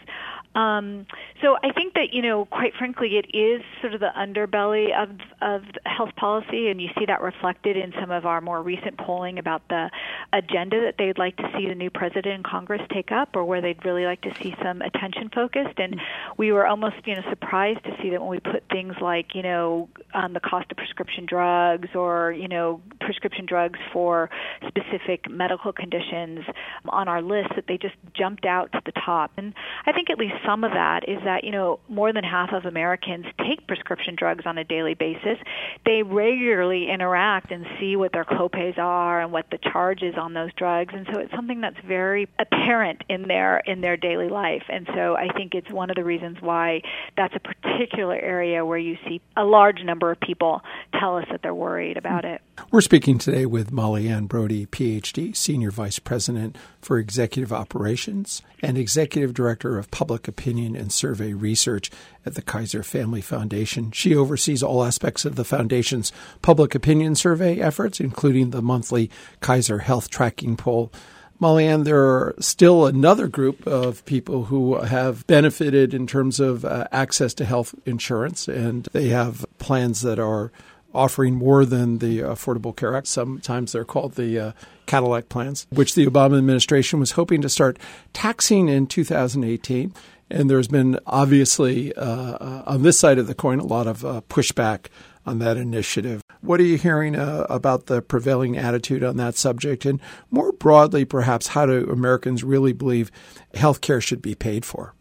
Um, 0.56 1.06
so 1.42 1.58
I 1.62 1.70
think 1.72 1.92
that 1.94 2.12
you 2.12 2.22
know, 2.22 2.46
quite 2.46 2.72
frankly, 2.78 3.18
it 3.18 3.36
is 3.36 3.60
sort 3.82 3.92
of 3.92 4.00
the 4.00 4.10
underbelly 4.16 4.88
of 4.96 5.10
of 5.42 5.62
health 5.84 6.16
policy, 6.16 6.68
and 6.68 6.80
you 6.80 6.88
see 6.98 7.04
that 7.04 7.20
reflected 7.20 7.76
in 7.76 7.92
some 8.00 8.10
of 8.10 8.24
our 8.24 8.40
more 8.40 8.62
recent 8.62 8.96
polling 8.96 9.38
about 9.38 9.68
the 9.68 9.90
agenda 10.32 10.80
that 10.80 10.94
they'd 10.98 11.18
like 11.18 11.36
to 11.36 11.50
see 11.56 11.68
the 11.68 11.74
new 11.74 11.90
president 11.90 12.34
and 12.36 12.44
Congress 12.44 12.80
take 12.90 13.12
up, 13.12 13.36
or 13.36 13.44
where 13.44 13.60
they'd 13.60 13.84
really 13.84 14.06
like 14.06 14.22
to 14.22 14.34
see 14.40 14.56
some 14.62 14.80
attention 14.80 15.28
focused. 15.28 15.78
And 15.78 16.00
we 16.38 16.52
were 16.52 16.66
almost 16.66 16.96
you 17.04 17.14
know 17.14 17.22
surprised 17.28 17.84
to 17.84 17.94
see 18.00 18.08
that 18.10 18.20
when 18.22 18.30
we 18.30 18.40
put 18.40 18.64
things 18.70 18.94
like 19.02 19.34
you 19.34 19.42
know 19.42 19.90
um, 20.14 20.32
the 20.32 20.40
cost 20.40 20.70
of 20.70 20.78
prescription 20.78 21.26
drugs, 21.26 21.90
or 21.94 22.32
you 22.32 22.48
know 22.48 22.80
prescription 23.00 23.44
drugs 23.44 23.78
for 23.92 24.30
specific 24.66 25.28
medical 25.28 25.74
conditions 25.74 26.40
on 26.88 27.08
our 27.08 27.20
list, 27.20 27.50
that 27.56 27.66
they 27.68 27.76
just 27.76 27.96
jumped 28.14 28.46
out 28.46 28.72
to 28.72 28.80
the 28.86 28.92
top. 28.92 29.32
And 29.36 29.52
I 29.84 29.92
think 29.92 30.08
at 30.08 30.16
least 30.16 30.34
some 30.46 30.64
of 30.64 30.72
that 30.72 31.08
is 31.08 31.18
that, 31.24 31.44
you 31.44 31.50
know, 31.50 31.80
more 31.88 32.12
than 32.12 32.24
half 32.24 32.52
of 32.52 32.64
Americans 32.64 33.26
take 33.38 33.66
prescription 33.66 34.14
drugs 34.16 34.44
on 34.46 34.56
a 34.58 34.64
daily 34.64 34.94
basis. 34.94 35.38
They 35.84 36.02
regularly 36.02 36.88
interact 36.88 37.50
and 37.50 37.66
see 37.78 37.96
what 37.96 38.12
their 38.12 38.24
copays 38.24 38.78
are 38.78 39.20
and 39.20 39.32
what 39.32 39.46
the 39.50 39.58
charges 39.58 40.14
on 40.16 40.34
those 40.34 40.52
drugs, 40.56 40.94
and 40.94 41.06
so 41.12 41.20
it's 41.20 41.32
something 41.32 41.60
that's 41.60 41.78
very 41.86 42.28
apparent 42.38 43.02
in 43.08 43.28
their 43.28 43.58
in 43.66 43.80
their 43.80 43.96
daily 43.96 44.28
life. 44.28 44.62
And 44.68 44.88
so 44.94 45.16
I 45.16 45.28
think 45.36 45.54
it's 45.54 45.70
one 45.70 45.90
of 45.90 45.96
the 45.96 46.04
reasons 46.04 46.38
why 46.40 46.82
that's 47.16 47.34
a 47.34 47.40
particular 47.40 48.14
area 48.16 48.64
where 48.64 48.78
you 48.78 48.96
see 49.06 49.20
a 49.36 49.44
large 49.44 49.82
number 49.82 50.10
of 50.10 50.20
people 50.20 50.62
tell 50.98 51.16
us 51.16 51.26
that 51.30 51.42
they're 51.42 51.54
worried 51.54 51.96
about 51.96 52.24
it. 52.24 52.40
We're 52.70 52.80
speaking 52.80 53.18
today 53.18 53.46
with 53.46 53.70
Mollyann 53.70 54.28
Brodie, 54.28 54.66
PhD, 54.66 55.36
Senior 55.36 55.70
Vice 55.70 55.98
President 55.98 56.56
for 56.80 56.98
Executive 56.98 57.52
Operations 57.52 58.42
and 58.62 58.78
Executive 58.78 59.34
Director 59.34 59.78
of 59.78 59.90
Public 59.90 60.28
Opinion 60.36 60.76
and 60.76 60.92
Survey 60.92 61.32
Research 61.32 61.90
at 62.26 62.34
the 62.34 62.42
Kaiser 62.42 62.82
Family 62.82 63.22
Foundation. 63.22 63.90
She 63.90 64.14
oversees 64.14 64.62
all 64.62 64.84
aspects 64.84 65.24
of 65.24 65.36
the 65.36 65.44
foundation's 65.44 66.12
public 66.42 66.74
opinion 66.74 67.14
survey 67.14 67.58
efforts, 67.58 68.00
including 68.00 68.50
the 68.50 68.60
monthly 68.60 69.10
Kaiser 69.40 69.78
Health 69.78 70.10
Tracking 70.10 70.56
Poll. 70.56 70.92
Mollyann, 71.40 71.84
there 71.84 72.02
are 72.02 72.34
still 72.38 72.86
another 72.86 73.28
group 73.28 73.66
of 73.66 74.04
people 74.04 74.44
who 74.44 74.76
have 74.76 75.26
benefited 75.26 75.94
in 75.94 76.06
terms 76.06 76.38
of 76.38 76.64
uh, 76.64 76.86
access 76.92 77.32
to 77.34 77.44
health 77.44 77.74
insurance, 77.86 78.46
and 78.46 78.88
they 78.92 79.08
have 79.08 79.46
plans 79.58 80.02
that 80.02 80.18
are 80.18 80.52
offering 80.94 81.34
more 81.34 81.64
than 81.64 81.98
the 81.98 82.20
Affordable 82.20 82.74
Care 82.74 82.96
Act. 82.96 83.06
Sometimes 83.06 83.72
they're 83.72 83.84
called 83.84 84.14
the 84.14 84.38
uh, 84.38 84.52
Cadillac 84.86 85.28
plans, 85.28 85.66
which 85.70 85.94
the 85.94 86.06
Obama 86.06 86.38
administration 86.38 86.98
was 86.98 87.12
hoping 87.12 87.42
to 87.42 87.48
start 87.48 87.78
taxing 88.14 88.68
in 88.68 88.86
2018. 88.86 89.92
And 90.30 90.50
there's 90.50 90.68
been 90.68 90.98
obviously 91.06 91.94
uh, 91.94 92.62
on 92.66 92.82
this 92.82 92.98
side 92.98 93.18
of 93.18 93.26
the 93.26 93.34
coin 93.34 93.60
a 93.60 93.66
lot 93.66 93.86
of 93.86 94.04
uh, 94.04 94.22
pushback 94.28 94.86
on 95.24 95.38
that 95.38 95.56
initiative. 95.56 96.22
What 96.40 96.60
are 96.60 96.64
you 96.64 96.78
hearing 96.78 97.16
uh, 97.16 97.46
about 97.48 97.86
the 97.86 98.02
prevailing 98.02 98.56
attitude 98.56 99.02
on 99.02 99.16
that 99.16 99.36
subject? 99.36 99.84
And 99.84 100.00
more 100.30 100.52
broadly, 100.52 101.04
perhaps, 101.04 101.48
how 101.48 101.66
do 101.66 101.88
Americans 101.90 102.44
really 102.44 102.72
believe 102.72 103.10
health 103.54 103.80
care 103.80 104.00
should 104.00 104.22
be 104.22 104.34
paid 104.34 104.64
for? 104.64 104.94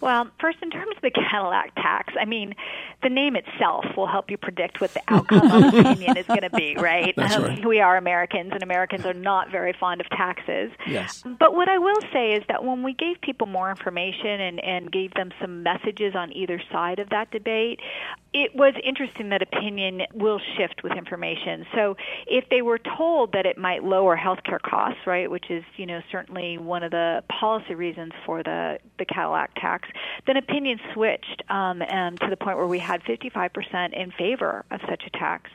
Well, 0.00 0.28
first, 0.40 0.58
in 0.62 0.70
terms 0.70 0.96
of 0.96 1.02
the 1.02 1.10
Cadillac 1.30 1.74
tax, 1.76 2.14
I 2.20 2.24
mean, 2.24 2.54
the 3.02 3.08
name 3.08 3.36
itself 3.36 3.84
will 3.96 4.06
help 4.06 4.30
you 4.30 4.36
predict 4.36 4.80
what 4.80 4.92
the 4.94 5.02
outcome 5.08 5.50
of 5.50 5.72
the 5.72 5.80
opinion 5.80 6.16
is 6.16 6.26
going 6.26 6.42
to 6.42 6.50
be, 6.50 6.76
right? 6.76 7.14
That's 7.16 7.36
right. 7.36 7.58
Um, 7.58 7.68
we 7.68 7.80
are 7.80 7.96
Americans, 7.96 8.50
and 8.52 8.62
Americans 8.62 9.04
are 9.04 9.14
not 9.14 9.50
very 9.50 9.74
fond 9.78 10.00
of 10.00 10.08
taxes. 10.10 10.72
Yes. 10.86 11.22
But 11.38 11.54
what 11.54 11.68
I 11.68 11.78
will 11.78 12.00
say 12.12 12.32
is 12.32 12.44
that 12.48 12.64
when 12.64 12.82
we 12.82 12.94
gave 12.94 13.20
people 13.20 13.46
more 13.46 13.70
information 13.70 14.40
and, 14.40 14.60
and 14.60 14.90
gave 14.92 15.14
them 15.14 15.30
some 15.40 15.62
messages 15.62 16.14
on 16.14 16.32
either 16.32 16.60
side 16.70 16.98
of 16.98 17.10
that 17.10 17.30
debate, 17.30 17.80
it 18.34 18.54
was 18.56 18.74
interesting 18.82 19.28
that 19.28 19.42
opinion 19.42 20.02
will 20.12 20.40
shift 20.56 20.82
with 20.82 20.92
information. 20.92 21.64
So 21.72 21.96
if 22.26 22.44
they 22.50 22.62
were 22.62 22.78
told 22.78 23.32
that 23.32 23.46
it 23.46 23.56
might 23.56 23.84
lower 23.84 24.16
healthcare 24.16 24.60
costs, 24.60 25.06
right, 25.06 25.30
which 25.30 25.50
is, 25.50 25.62
you 25.76 25.86
know, 25.86 26.00
certainly 26.10 26.58
one 26.58 26.82
of 26.82 26.90
the 26.90 27.22
policy 27.28 27.76
reasons 27.76 28.12
for 28.26 28.42
the, 28.42 28.78
the 28.98 29.04
Cadillac 29.04 29.54
tax, 29.54 29.88
then 30.26 30.36
opinion 30.36 30.78
switched 30.92 31.42
um, 31.48 31.82
and 31.82 32.18
to 32.20 32.28
the 32.30 32.36
point 32.36 32.56
where 32.56 32.66
we 32.66 32.78
had 32.78 33.02
55% 33.04 33.92
in 33.92 34.10
favor 34.12 34.64
of 34.70 34.80
such 34.88 35.02
a 35.06 35.10
tax. 35.10 35.50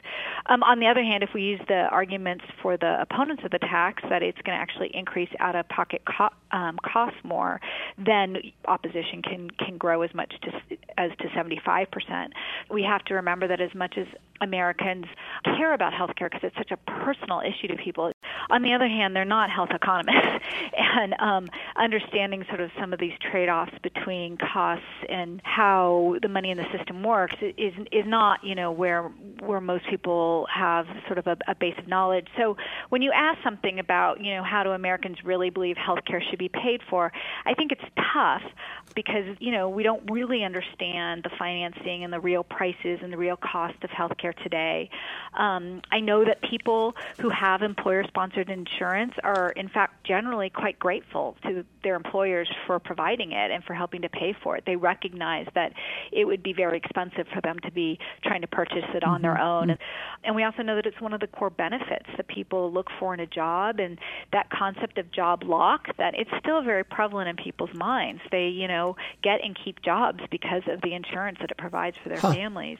Um, 0.45 0.63
on 0.63 0.79
the 0.79 0.87
other 0.87 1.03
hand, 1.03 1.23
if 1.23 1.29
we 1.33 1.41
use 1.41 1.61
the 1.67 1.87
arguments 1.91 2.45
for 2.61 2.77
the 2.77 3.01
opponents 3.01 3.43
of 3.43 3.51
the 3.51 3.59
tax 3.59 4.03
that 4.09 4.23
it's 4.23 4.39
going 4.41 4.57
to 4.57 4.61
actually 4.61 4.91
increase 4.93 5.29
out 5.39 5.55
of 5.55 5.67
pocket 5.69 6.01
co- 6.05 6.29
um, 6.51 6.77
costs 6.83 7.19
more, 7.23 7.59
then 7.97 8.37
opposition 8.65 9.21
can, 9.21 9.49
can 9.51 9.77
grow 9.77 10.01
as 10.01 10.13
much 10.13 10.33
to, 10.41 10.77
as 10.97 11.11
to 11.19 11.27
75%. 11.29 11.87
We 12.69 12.83
have 12.83 13.03
to 13.05 13.15
remember 13.15 13.47
that 13.47 13.61
as 13.61 13.73
much 13.73 13.97
as 13.97 14.07
Americans 14.41 15.05
care 15.43 15.73
about 15.73 15.93
healthcare 15.93 16.29
because 16.29 16.41
it's 16.43 16.55
such 16.57 16.71
a 16.71 16.77
personal 16.77 17.41
issue 17.41 17.67
to 17.67 17.75
people. 17.75 18.11
On 18.49 18.61
the 18.61 18.73
other 18.73 18.87
hand, 18.87 19.15
they're 19.15 19.25
not 19.25 19.49
health 19.49 19.69
economists, 19.71 20.45
and 20.77 21.13
um, 21.19 21.47
understanding 21.75 22.45
sort 22.47 22.61
of 22.61 22.71
some 22.79 22.93
of 22.93 22.99
these 22.99 23.13
trade-offs 23.31 23.73
between 23.83 24.37
costs 24.37 24.85
and 25.07 25.41
how 25.43 26.15
the 26.21 26.27
money 26.27 26.51
in 26.51 26.57
the 26.57 26.65
system 26.75 27.03
works 27.03 27.35
is 27.41 27.73
is 27.91 28.05
not 28.05 28.43
you 28.43 28.55
know 28.55 28.71
where 28.71 29.03
where 29.39 29.61
most 29.61 29.85
people 29.89 30.47
have 30.53 30.85
sort 31.07 31.17
of 31.17 31.27
a, 31.27 31.37
a 31.47 31.55
base 31.55 31.75
of 31.77 31.87
knowledge. 31.87 32.27
So 32.37 32.57
when 32.89 33.01
you 33.01 33.11
ask 33.13 33.41
something 33.43 33.79
about 33.79 34.23
you 34.23 34.35
know 34.35 34.43
how 34.43 34.63
do 34.63 34.71
Americans 34.71 35.17
really 35.23 35.49
believe 35.49 35.75
healthcare 35.75 36.21
should 36.29 36.39
be 36.39 36.49
paid 36.49 36.81
for, 36.89 37.11
I 37.45 37.53
think 37.53 37.71
it's 37.71 37.81
tough 38.13 38.43
because 38.95 39.25
you 39.39 39.51
know 39.51 39.69
we 39.69 39.83
don't 39.83 40.09
really 40.09 40.43
understand 40.43 41.23
the 41.23 41.31
financing 41.37 42.03
and 42.03 42.11
the 42.11 42.19
real 42.19 42.43
prices 42.43 42.99
and 43.01 43.11
the 43.11 43.17
real 43.17 43.37
cost 43.37 43.75
of 43.83 43.89
healthcare 43.89 44.28
today. 44.33 44.89
Um, 45.37 45.81
I 45.91 45.99
know 45.99 46.25
that 46.25 46.41
people 46.41 46.95
who 47.19 47.29
have 47.29 47.61
employer-sponsored 47.61 48.49
insurance 48.49 49.13
are, 49.23 49.49
in 49.51 49.69
fact, 49.69 50.03
generally 50.03 50.49
quite 50.49 50.79
grateful 50.79 51.37
to 51.43 51.63
their 51.83 51.95
employers 51.95 52.49
for 52.65 52.79
providing 52.79 53.31
it 53.31 53.51
and 53.51 53.63
for 53.63 53.73
helping 53.73 54.01
to 54.01 54.09
pay 54.09 54.35
for 54.43 54.57
it. 54.57 54.63
They 54.65 54.75
recognize 54.75 55.47
that 55.55 55.73
it 56.11 56.25
would 56.25 56.43
be 56.43 56.53
very 56.53 56.77
expensive 56.77 57.27
for 57.33 57.41
them 57.41 57.59
to 57.59 57.71
be 57.71 57.99
trying 58.23 58.41
to 58.41 58.47
purchase 58.47 58.85
it 58.93 59.03
on 59.03 59.15
mm-hmm. 59.15 59.23
their 59.23 59.39
own. 59.39 59.77
And 60.23 60.35
we 60.35 60.43
also 60.43 60.63
know 60.63 60.75
that 60.75 60.85
it's 60.85 60.99
one 60.99 61.13
of 61.13 61.19
the 61.19 61.27
core 61.27 61.49
benefits 61.49 62.07
that 62.17 62.27
people 62.27 62.71
look 62.71 62.87
for 62.99 63.13
in 63.13 63.19
a 63.19 63.27
job, 63.27 63.79
and 63.79 63.99
that 64.31 64.49
concept 64.49 64.97
of 64.97 65.11
job 65.11 65.43
lock 65.43 65.95
that 65.97 66.13
it's 66.15 66.31
still 66.39 66.61
very 66.61 66.83
prevalent 66.83 67.29
in 67.29 67.35
people's 67.35 67.73
minds. 67.73 68.21
They, 68.31 68.47
you 68.47 68.67
know, 68.67 68.95
get 69.23 69.43
and 69.43 69.57
keep 69.63 69.81
jobs 69.81 70.21
because 70.29 70.63
of 70.67 70.81
the 70.81 70.93
insurance 70.93 71.37
that 71.41 71.51
it 71.51 71.57
provides 71.57 71.97
for 72.01 72.09
their 72.09 72.19
huh. 72.19 72.33
families. 72.33 72.79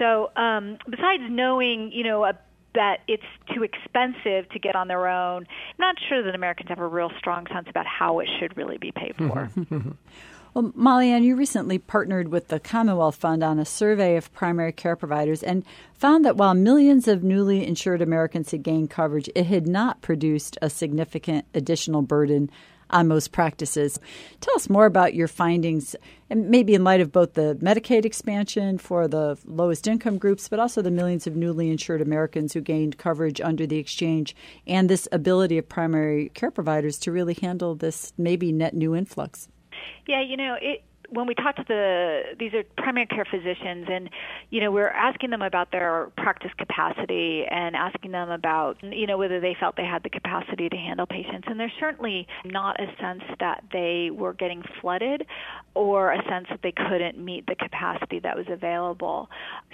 So, 0.00 0.30
um, 0.34 0.78
besides 0.88 1.22
knowing, 1.28 1.92
you 1.92 2.04
know, 2.04 2.24
a, 2.24 2.32
that 2.74 3.00
it's 3.06 3.22
too 3.54 3.62
expensive 3.62 4.48
to 4.50 4.58
get 4.58 4.74
on 4.74 4.88
their 4.88 5.06
own, 5.06 5.42
I'm 5.42 5.78
not 5.78 5.96
sure 6.08 6.22
that 6.22 6.34
Americans 6.34 6.70
have 6.70 6.78
a 6.78 6.86
real 6.86 7.10
strong 7.18 7.46
sense 7.52 7.68
about 7.68 7.86
how 7.86 8.20
it 8.20 8.28
should 8.38 8.56
really 8.56 8.78
be 8.78 8.92
paid 8.92 9.14
for. 9.16 9.50
well, 10.54 10.72
Mollyann, 10.72 11.22
you 11.22 11.36
recently 11.36 11.78
partnered 11.78 12.28
with 12.28 12.48
the 12.48 12.58
Commonwealth 12.58 13.16
Fund 13.16 13.42
on 13.42 13.58
a 13.58 13.66
survey 13.66 14.16
of 14.16 14.32
primary 14.32 14.72
care 14.72 14.96
providers 14.96 15.42
and 15.42 15.64
found 15.92 16.24
that 16.24 16.36
while 16.36 16.54
millions 16.54 17.06
of 17.06 17.22
newly 17.22 17.66
insured 17.66 18.00
Americans 18.00 18.52
had 18.52 18.62
gained 18.62 18.88
coverage, 18.88 19.28
it 19.34 19.46
had 19.46 19.66
not 19.66 20.00
produced 20.00 20.56
a 20.62 20.70
significant 20.70 21.44
additional 21.52 22.00
burden 22.00 22.50
on 22.90 23.08
most 23.08 23.32
practices. 23.32 23.98
Tell 24.40 24.54
us 24.54 24.68
more 24.68 24.86
about 24.86 25.14
your 25.14 25.28
findings, 25.28 25.96
and 26.28 26.48
maybe 26.48 26.74
in 26.74 26.84
light 26.84 27.00
of 27.00 27.12
both 27.12 27.34
the 27.34 27.56
Medicaid 27.60 28.04
expansion 28.04 28.78
for 28.78 29.08
the 29.08 29.38
lowest 29.44 29.86
income 29.88 30.18
groups, 30.18 30.48
but 30.48 30.58
also 30.58 30.82
the 30.82 30.90
millions 30.90 31.26
of 31.26 31.36
newly 31.36 31.70
insured 31.70 32.00
Americans 32.00 32.52
who 32.52 32.60
gained 32.60 32.98
coverage 32.98 33.40
under 33.40 33.66
the 33.66 33.78
exchange, 33.78 34.36
and 34.66 34.88
this 34.88 35.08
ability 35.12 35.58
of 35.58 35.68
primary 35.68 36.30
care 36.30 36.50
providers 36.50 36.98
to 36.98 37.12
really 37.12 37.34
handle 37.34 37.74
this 37.74 38.12
maybe 38.18 38.52
net 38.52 38.74
new 38.74 38.94
influx. 38.94 39.48
Yeah, 40.06 40.22
you 40.22 40.36
know, 40.36 40.56
it, 40.60 40.82
when 41.10 41.26
we 41.26 41.34
talk 41.34 41.56
to 41.56 41.64
the 41.66 42.22
these 42.38 42.54
are 42.54 42.62
primary 42.76 43.06
care 43.06 43.24
physicians 43.24 43.86
and 43.90 44.08
you 44.50 44.60
know 44.60 44.70
we're 44.70 44.88
asking 44.88 45.30
them 45.30 45.42
about 45.42 45.72
their 45.72 46.10
practice 46.16 46.50
capacity 46.56 47.44
and 47.50 47.74
asking 47.74 48.12
them 48.12 48.30
about 48.30 48.76
you 48.82 49.06
know 49.06 49.18
whether 49.18 49.40
they 49.40 49.56
felt 49.58 49.76
they 49.76 49.84
had 49.84 50.02
the 50.02 50.10
capacity 50.10 50.68
to 50.68 50.76
handle 50.76 51.06
patients. 51.06 51.46
And 51.48 51.58
there's 51.58 51.72
certainly 51.78 52.26
not 52.44 52.80
a 52.80 52.86
sense 53.00 53.22
that 53.40 53.64
they 53.72 54.10
were 54.12 54.32
getting 54.32 54.62
flooded 54.80 55.26
or 55.74 56.12
a 56.12 56.22
sense 56.28 56.46
that 56.50 56.60
they 56.62 56.72
couldn't 56.72 57.18
meet 57.18 57.46
the 57.46 57.54
capacity 57.54 58.20
that 58.20 58.36
was 58.36 58.46
available. 58.48 59.28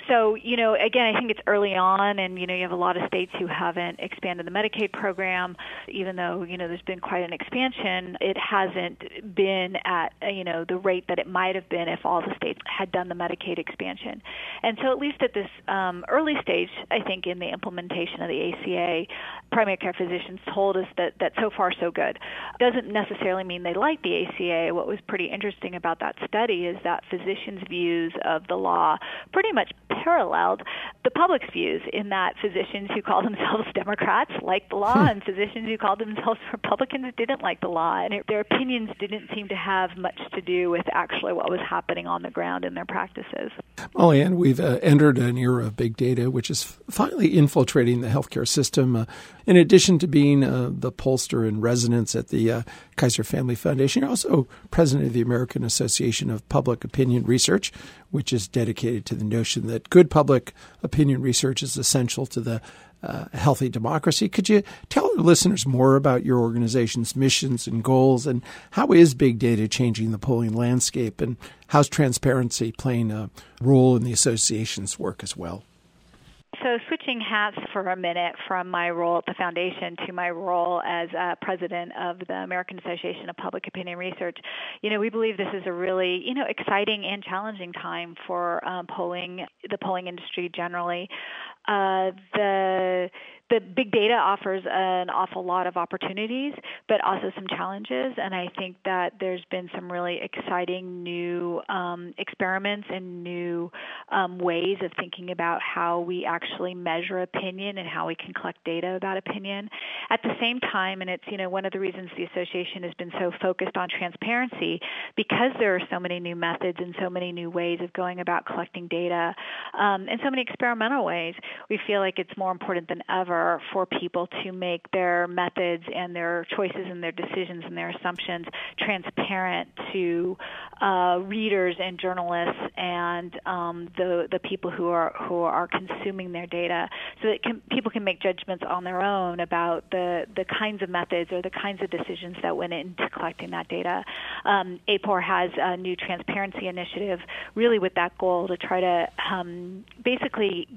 So 0.08 0.34
you 0.34 0.56
know 0.56 0.74
again 0.74 1.14
I 1.14 1.18
think 1.18 1.30
it's 1.30 1.40
early 1.46 1.74
on 1.74 2.18
and 2.18 2.38
you 2.38 2.46
know 2.46 2.54
you 2.54 2.62
have 2.62 2.72
a 2.72 2.76
lot 2.76 2.96
of 2.96 3.06
states 3.08 3.32
who 3.38 3.46
haven't 3.46 4.00
expanded 4.00 4.46
the 4.46 4.50
Medicaid 4.50 4.92
program. 4.92 5.56
Even 5.88 6.16
though 6.16 6.42
you 6.42 6.56
know 6.56 6.66
there's 6.66 6.82
been 6.82 7.00
quite 7.00 7.22
an 7.22 7.32
expansion 7.32 8.16
it 8.20 8.36
hasn't 8.38 9.34
been 9.34 9.76
at 9.84 10.12
you 10.30 10.44
know 10.44 10.64
the 10.66 10.76
rate 10.76 11.04
that 11.08 11.18
it 11.18 11.25
it 11.26 11.32
might 11.32 11.54
have 11.54 11.68
been 11.68 11.88
if 11.88 12.00
all 12.04 12.20
the 12.20 12.34
states 12.36 12.60
had 12.66 12.92
done 12.92 13.08
the 13.08 13.14
Medicaid 13.14 13.58
expansion. 13.58 14.22
And 14.62 14.78
so, 14.82 14.90
at 14.90 14.98
least 14.98 15.22
at 15.22 15.34
this 15.34 15.48
um, 15.68 16.04
early 16.08 16.34
stage, 16.42 16.70
I 16.90 17.00
think 17.00 17.26
in 17.26 17.38
the 17.38 17.48
implementation 17.48 18.22
of 18.22 18.28
the 18.28 18.52
ACA, 18.52 19.04
primary 19.52 19.76
care 19.76 19.92
physicians 19.92 20.40
told 20.54 20.76
us 20.76 20.86
that 20.96 21.14
that 21.20 21.32
so 21.40 21.50
far 21.56 21.72
so 21.80 21.90
good. 21.90 22.18
Doesn't 22.60 22.92
necessarily 22.92 23.44
mean 23.44 23.62
they 23.62 23.74
like 23.74 24.02
the 24.02 24.24
ACA. 24.24 24.74
What 24.74 24.86
was 24.86 24.98
pretty 25.08 25.26
interesting 25.26 25.74
about 25.74 26.00
that 26.00 26.16
study 26.26 26.66
is 26.66 26.76
that 26.84 27.02
physicians' 27.10 27.62
views 27.68 28.12
of 28.24 28.46
the 28.48 28.56
law 28.56 28.98
pretty 29.32 29.52
much 29.52 29.72
paralleled 29.88 30.62
the 31.04 31.10
public's 31.10 31.48
views. 31.52 31.82
In 31.92 32.10
that 32.10 32.34
physicians 32.40 32.90
who 32.94 33.02
call 33.02 33.22
themselves 33.28 33.66
Democrats 33.74 34.32
liked 34.42 34.70
the 34.70 34.76
law, 34.76 34.94
hmm. 34.94 35.08
and 35.08 35.24
physicians 35.24 35.66
who 35.66 35.78
called 35.78 35.98
themselves 35.98 36.40
Republicans 36.52 37.06
didn't 37.16 37.42
like 37.42 37.60
the 37.60 37.68
law, 37.68 38.04
and 38.04 38.14
it, 38.14 38.24
their 38.28 38.40
opinions 38.40 38.90
didn't 39.00 39.28
seem 39.34 39.48
to 39.48 39.56
have 39.56 39.90
much 39.96 40.18
to 40.34 40.40
do 40.40 40.70
with 40.70 40.84
actual 40.92 41.15
actually 41.16 41.32
what 41.32 41.50
was 41.50 41.60
happening 41.60 42.06
on 42.06 42.22
the 42.22 42.30
ground 42.30 42.64
in 42.64 42.74
their 42.74 42.84
practices. 42.84 43.50
Oh, 43.94 44.10
and 44.10 44.36
we've 44.36 44.60
uh, 44.60 44.78
entered 44.82 45.18
an 45.18 45.38
era 45.38 45.64
of 45.64 45.76
big 45.76 45.96
data, 45.96 46.30
which 46.30 46.50
is 46.50 46.78
finally 46.90 47.36
infiltrating 47.36 48.00
the 48.00 48.08
healthcare 48.08 48.46
system. 48.46 48.96
Uh, 48.96 49.04
in 49.46 49.56
addition 49.56 49.98
to 50.00 50.06
being 50.06 50.44
uh, 50.44 50.70
the 50.72 50.92
pollster 50.92 51.46
in 51.48 51.60
residence 51.60 52.14
at 52.14 52.28
the 52.28 52.50
uh, 52.50 52.62
Kaiser 52.96 53.24
Family 53.24 53.54
Foundation, 53.54 54.02
you're 54.02 54.10
also 54.10 54.46
president 54.70 55.08
of 55.08 55.12
the 55.14 55.22
American 55.22 55.64
Association 55.64 56.30
of 56.30 56.46
Public 56.48 56.84
Opinion 56.84 57.24
Research, 57.24 57.72
which 58.10 58.32
is 58.32 58.48
dedicated 58.48 59.06
to 59.06 59.14
the 59.14 59.24
notion 59.24 59.66
that 59.68 59.90
good 59.90 60.10
public 60.10 60.52
opinion 60.82 61.22
research 61.22 61.62
is 61.62 61.76
essential 61.76 62.26
to 62.26 62.40
the 62.40 62.60
uh, 63.06 63.26
healthy 63.32 63.68
democracy. 63.68 64.28
Could 64.28 64.48
you 64.48 64.62
tell 64.88 65.10
listeners 65.16 65.66
more 65.66 65.96
about 65.96 66.24
your 66.24 66.38
organization's 66.38 67.14
missions 67.14 67.66
and 67.66 67.82
goals, 67.82 68.26
and 68.26 68.42
how 68.72 68.88
is 68.92 69.14
big 69.14 69.38
data 69.38 69.68
changing 69.68 70.10
the 70.10 70.18
polling 70.18 70.52
landscape, 70.52 71.20
and 71.20 71.36
how's 71.68 71.88
transparency 71.88 72.72
playing 72.72 73.10
a 73.10 73.30
role 73.60 73.96
in 73.96 74.04
the 74.04 74.12
association's 74.12 74.98
work 74.98 75.22
as 75.22 75.36
well? 75.36 75.64
So, 76.62 76.78
switching 76.88 77.20
hats 77.20 77.56
for 77.72 77.86
a 77.90 77.96
minute 77.96 78.34
from 78.48 78.70
my 78.70 78.88
role 78.90 79.18
at 79.18 79.26
the 79.26 79.34
foundation 79.34 79.94
to 80.06 80.12
my 80.12 80.30
role 80.30 80.80
as 80.82 81.08
uh, 81.16 81.34
president 81.42 81.92
of 82.00 82.18
the 82.26 82.34
American 82.34 82.78
Association 82.78 83.28
of 83.28 83.36
Public 83.36 83.66
Opinion 83.66 83.98
Research, 83.98 84.38
you 84.80 84.88
know, 84.88 84.98
we 84.98 85.10
believe 85.10 85.36
this 85.36 85.52
is 85.52 85.64
a 85.66 85.72
really, 85.72 86.22
you 86.24 86.34
know, 86.34 86.44
exciting 86.48 87.04
and 87.04 87.22
challenging 87.22 87.72
time 87.72 88.14
for 88.26 88.66
um, 88.66 88.86
polling, 88.86 89.44
the 89.68 89.76
polling 89.82 90.06
industry 90.06 90.50
generally. 90.54 91.08
Uh, 91.68 92.12
the 92.34 93.10
the 93.48 93.60
big 93.60 93.92
data 93.92 94.14
offers 94.14 94.64
an 94.68 95.08
awful 95.08 95.44
lot 95.44 95.68
of 95.68 95.76
opportunities, 95.76 96.52
but 96.88 97.00
also 97.04 97.30
some 97.36 97.46
challenges. 97.46 98.14
And 98.16 98.34
I 98.34 98.48
think 98.58 98.76
that 98.84 99.14
there's 99.20 99.44
been 99.52 99.70
some 99.72 99.90
really 99.90 100.18
exciting 100.20 101.04
new 101.04 101.62
um, 101.68 102.12
experiments 102.18 102.88
and 102.90 103.22
new 103.22 103.70
um, 104.10 104.38
ways 104.38 104.78
of 104.82 104.90
thinking 104.98 105.30
about 105.30 105.60
how 105.62 106.00
we 106.00 106.24
actually 106.24 106.74
measure 106.74 107.20
opinion 107.20 107.78
and 107.78 107.88
how 107.88 108.08
we 108.08 108.16
can 108.16 108.34
collect 108.34 108.62
data 108.64 108.96
about 108.96 109.16
opinion. 109.16 109.68
At 110.10 110.22
the 110.24 110.34
same 110.40 110.58
time, 110.58 111.00
and 111.00 111.08
it's 111.08 111.24
you 111.28 111.36
know 111.36 111.48
one 111.48 111.64
of 111.64 111.72
the 111.72 111.80
reasons 111.80 112.10
the 112.16 112.24
association 112.24 112.82
has 112.82 112.94
been 112.94 113.12
so 113.20 113.30
focused 113.40 113.76
on 113.76 113.88
transparency 113.96 114.80
because 115.16 115.52
there 115.60 115.76
are 115.76 115.82
so 115.90 116.00
many 116.00 116.18
new 116.18 116.34
methods 116.34 116.78
and 116.80 116.96
so 117.00 117.08
many 117.08 117.30
new 117.30 117.48
ways 117.50 117.78
of 117.80 117.92
going 117.92 118.18
about 118.18 118.44
collecting 118.44 118.88
data 118.88 119.34
um, 119.78 120.06
and 120.08 120.18
so 120.24 120.30
many 120.30 120.42
experimental 120.42 121.04
ways. 121.04 121.34
We 121.70 121.78
feel 121.86 122.00
like 122.00 122.18
it's 122.18 122.36
more 122.36 122.50
important 122.50 122.88
than 122.88 123.02
ever 123.08 123.35
for 123.72 123.86
people 123.86 124.28
to 124.42 124.52
make 124.52 124.90
their 124.92 125.26
methods 125.28 125.84
and 125.94 126.14
their 126.14 126.46
choices 126.56 126.86
and 126.90 127.02
their 127.02 127.12
decisions 127.12 127.64
and 127.64 127.76
their 127.76 127.90
assumptions 127.90 128.46
transparent 128.78 129.68
to 129.92 130.36
uh, 130.80 131.18
readers 131.24 131.76
and 131.80 131.98
journalists 131.98 132.60
and 132.76 133.40
um, 133.46 133.88
the 133.96 134.28
the 134.30 134.38
people 134.38 134.70
who 134.70 134.88
are 134.88 135.14
who 135.28 135.42
are 135.42 135.68
consuming 135.68 136.32
their 136.32 136.46
data, 136.46 136.88
so 137.22 137.28
that 137.28 137.42
can, 137.42 137.62
people 137.70 137.90
can 137.90 138.04
make 138.04 138.20
judgments 138.20 138.64
on 138.68 138.84
their 138.84 139.02
own 139.02 139.40
about 139.40 139.84
the 139.90 140.26
the 140.36 140.44
kinds 140.44 140.82
of 140.82 140.88
methods 140.88 141.30
or 141.32 141.42
the 141.42 141.50
kinds 141.50 141.80
of 141.82 141.90
decisions 141.90 142.36
that 142.42 142.56
went 142.56 142.72
into 142.72 143.08
collecting 143.10 143.50
that 143.50 143.68
data. 143.68 144.04
Um, 144.44 144.80
AAPOR 144.88 145.22
has 145.22 145.50
a 145.58 145.76
new 145.76 145.96
transparency 145.96 146.68
initiative, 146.68 147.20
really 147.54 147.78
with 147.78 147.94
that 147.94 148.16
goal 148.18 148.48
to 148.48 148.56
try 148.56 148.80
to 148.80 149.08
um, 149.30 149.84
basically 150.04 150.68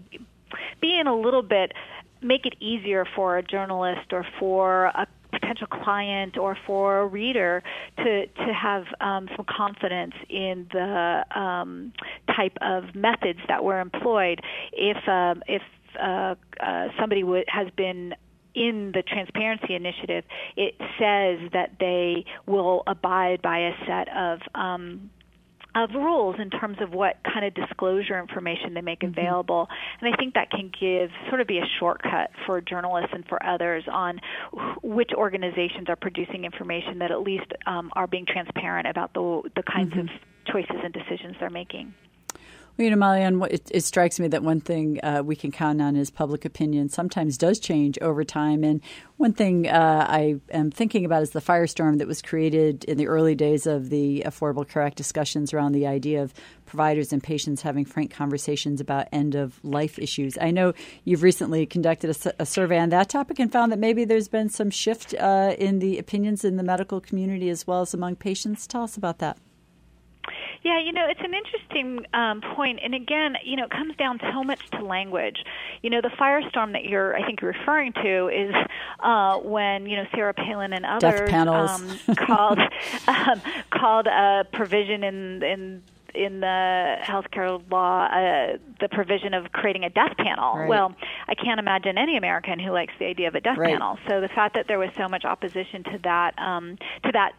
be 0.82 1.00
in 1.00 1.08
a 1.08 1.16
little 1.16 1.44
bit 1.44 1.74
make 2.22 2.46
it 2.46 2.56
easier 2.60 3.06
for 3.16 3.38
a 3.38 3.44
journalist 3.44 4.12
or 4.12 4.26
for 4.40 4.86
a 4.86 5.08
potential 5.32 5.68
client 5.68 6.38
or 6.38 6.58
for 6.66 7.00
a 7.00 7.08
reader 7.08 7.62
to 7.98 8.26
to 8.26 8.54
have 8.54 8.84
um, 9.00 9.30
some 9.36 9.46
confidence 9.46 10.14
in 10.30 10.68
the 10.72 11.24
um, 11.40 11.94
type 12.36 12.58
of 12.62 12.96
methods 12.96 13.40
that 13.48 13.64
were 13.64 13.80
employed. 13.80 14.42
If 14.74 15.08
um, 15.08 15.44
if 15.48 15.62
uh, 16.02 16.36
uh, 16.60 16.88
somebody 17.00 17.22
w- 17.22 17.46
has 17.48 17.68
been 17.76 18.16
in 18.56 18.92
the 18.94 19.04
transparency 19.04 19.76
initiative, 19.76 20.24
it 20.58 20.76
says 21.00 21.52
that 21.54 21.72
they 21.80 22.26
will 22.48 22.84
abide 22.88 23.42
by 23.42 23.60
a 23.60 23.72
set 23.86 24.08
of 24.16 24.40
um, 24.56 25.10
of 25.76 25.90
rules 25.94 26.36
in 26.40 26.50
terms 26.50 26.78
of 26.82 26.92
what 26.92 27.18
kind 27.24 27.46
of 27.46 27.54
disclosure 27.54 28.20
information 28.20 28.74
they 28.74 28.82
make 28.82 29.00
mm-hmm. 29.00 29.18
available. 29.18 29.68
Mm-hmm. 29.70 30.06
And 30.06 30.14
I 30.14 30.18
think 30.18 30.34
that 30.34 30.50
can 30.50 30.72
give 30.80 31.10
sort 31.30 31.42
of 31.42 31.48
be 31.48 31.60
a 31.60 31.68
shortcut 31.80 32.32
for 32.46 32.60
journalists 32.62 33.12
and 33.14 33.26
for 33.28 33.44
others 33.46 33.84
on 33.92 34.20
which 34.82 35.12
organizations 35.16 35.88
are 35.90 35.96
producing 35.96 36.46
information 36.46 37.00
that 37.00 37.12
at 37.12 37.22
least 37.22 37.52
um, 37.68 37.92
are 37.94 38.08
being 38.08 38.26
transparent 38.26 38.88
about 38.88 39.14
the 39.14 39.50
the 39.56 39.64
kinds 39.64 39.92
mm-hmm. 39.92 40.02
of 40.02 40.08
choices 40.52 40.78
and 40.84 40.94
decisions 40.94 41.36
they're 41.40 41.50
making. 41.50 41.94
Well, 42.80 42.86
you 42.86 42.96
know, 42.96 43.06
Mollyann, 43.06 43.46
it, 43.52 43.70
it, 43.72 43.84
strikes 43.84 44.22
me 44.22 44.30
that 44.30 44.42
one 44.42 44.62
thing 44.62 45.02
uh, 45.04 45.22
we 45.22 45.36
can 45.36 45.52
count 45.52 45.82
on 45.82 45.98
is 45.98 46.10
public 46.10 46.46
opinion 46.46 46.88
sometimes 46.88 47.38
does 47.38 47.60
change 47.60 48.00
over 48.00 48.24
time. 48.24 48.64
And 48.64 48.80
one 49.18 49.34
thing 49.34 49.68
uh, 49.68 50.06
I 50.08 50.38
am 50.50 50.72
thinking 50.72 51.04
about 51.04 51.22
is 51.22 51.32
the 51.32 51.42
firestorm 51.42 51.98
that 51.98 52.08
was 52.08 52.22
created 52.22 52.86
in 52.86 52.98
the 52.98 53.10
early 53.10 53.36
days 53.36 53.68
of 53.68 53.90
the 53.90 54.24
Affordable 54.26 54.66
Care 54.66 54.84
Act 54.84 54.96
discussions 54.96 55.54
around 55.54 55.74
the 55.74 55.88
idea 55.88 56.24
of 56.24 56.34
providers 56.66 57.12
and 57.12 57.22
patients 57.22 57.64
having 57.64 57.84
frank 57.84 58.12
conversations 58.12 58.80
about 58.80 59.10
end 59.12 59.36
of 59.36 59.60
life 59.62 60.00
issues. 60.00 60.38
I 60.40 60.52
know 60.52 60.74
you've 61.04 61.24
recently 61.24 61.66
conducted 61.66 62.16
a, 62.16 62.44
a, 62.44 62.46
survey 62.46 62.80
on 62.80 62.92
that 62.92 63.10
topic 63.10 63.40
and 63.40 63.52
found 63.52 63.74
that 63.74 63.80
maybe 63.80 64.06
there's 64.06 64.30
been 64.30 64.48
some 64.48 64.70
shift 64.70 65.14
uh, 65.16 65.54
in 65.58 65.80
the 65.80 65.98
opinions 65.98 66.46
in 66.46 66.56
the 66.56 66.64
medical 66.64 67.02
community 67.02 67.50
as 67.50 67.68
well 67.68 67.82
as 67.82 67.94
among 67.94 68.16
patients. 68.16 68.66
Tell 68.66 68.84
us 68.84 68.96
about 68.96 69.20
that. 69.20 69.38
Yeah, 70.64 70.80
you 70.80 70.92
know, 70.92 71.08
it's 71.08 71.22
an 71.22 71.34
interesting 71.34 72.06
um, 72.14 72.42
point, 72.56 72.80
and 72.84 72.94
again, 72.94 73.36
you 73.44 73.56
know, 73.56 73.66
it 73.66 73.72
comes 73.72 73.96
down 73.96 74.20
so 74.34 74.44
much 74.44 74.70
to 74.72 74.84
language. 74.84 75.44
You 75.82 75.90
know, 75.90 76.02
the 76.02 76.10
firestorm 76.10 76.74
that 76.74 76.84
you're, 76.84 77.16
I 77.16 77.26
think, 77.26 77.42
you're 77.42 77.52
referring 77.52 77.94
to 77.94 78.28
is 78.28 78.54
uh, 79.00 79.38
when 79.38 79.86
you 79.86 79.96
know 79.96 80.06
Sarah 80.14 80.34
Palin 80.34 80.74
and 80.74 80.86
others 80.86 81.32
um, 81.32 82.16
called 82.16 82.60
um, 83.08 83.42
called 83.72 84.08
a 84.08 84.46
provision 84.52 85.04
in 85.04 85.44
in 85.44 85.84
in 86.14 86.40
the 86.40 86.96
healthcare 87.02 87.62
law 87.72 88.06
uh, 88.06 88.58
the 88.80 88.90
provision 88.90 89.34
of 89.34 89.52
creating 89.52 89.84
a 89.84 89.90
death 89.90 90.16
panel. 90.18 90.58
Right. 90.58 90.70
Well, 90.70 90.96
I 91.28 91.36
can't 91.36 91.60
imagine 91.60 91.98
any 91.98 92.18
American 92.18 92.60
who 92.60 92.72
likes 92.72 92.94
the 93.00 93.06
idea 93.06 93.28
of 93.28 93.36
a 93.36 93.42
death 93.42 93.58
right. 93.58 93.72
panel. 93.72 93.98
So 94.08 94.22
the 94.22 94.28
fact 94.28 94.56
that 94.56 94.68
there 94.68 94.80
was 94.80 94.90
so 94.98 95.08
much 95.08 95.26
opposition 95.26 95.84
to 95.86 96.00
that 96.04 96.38
um, 96.40 96.78
to 97.06 97.12
that 97.12 97.34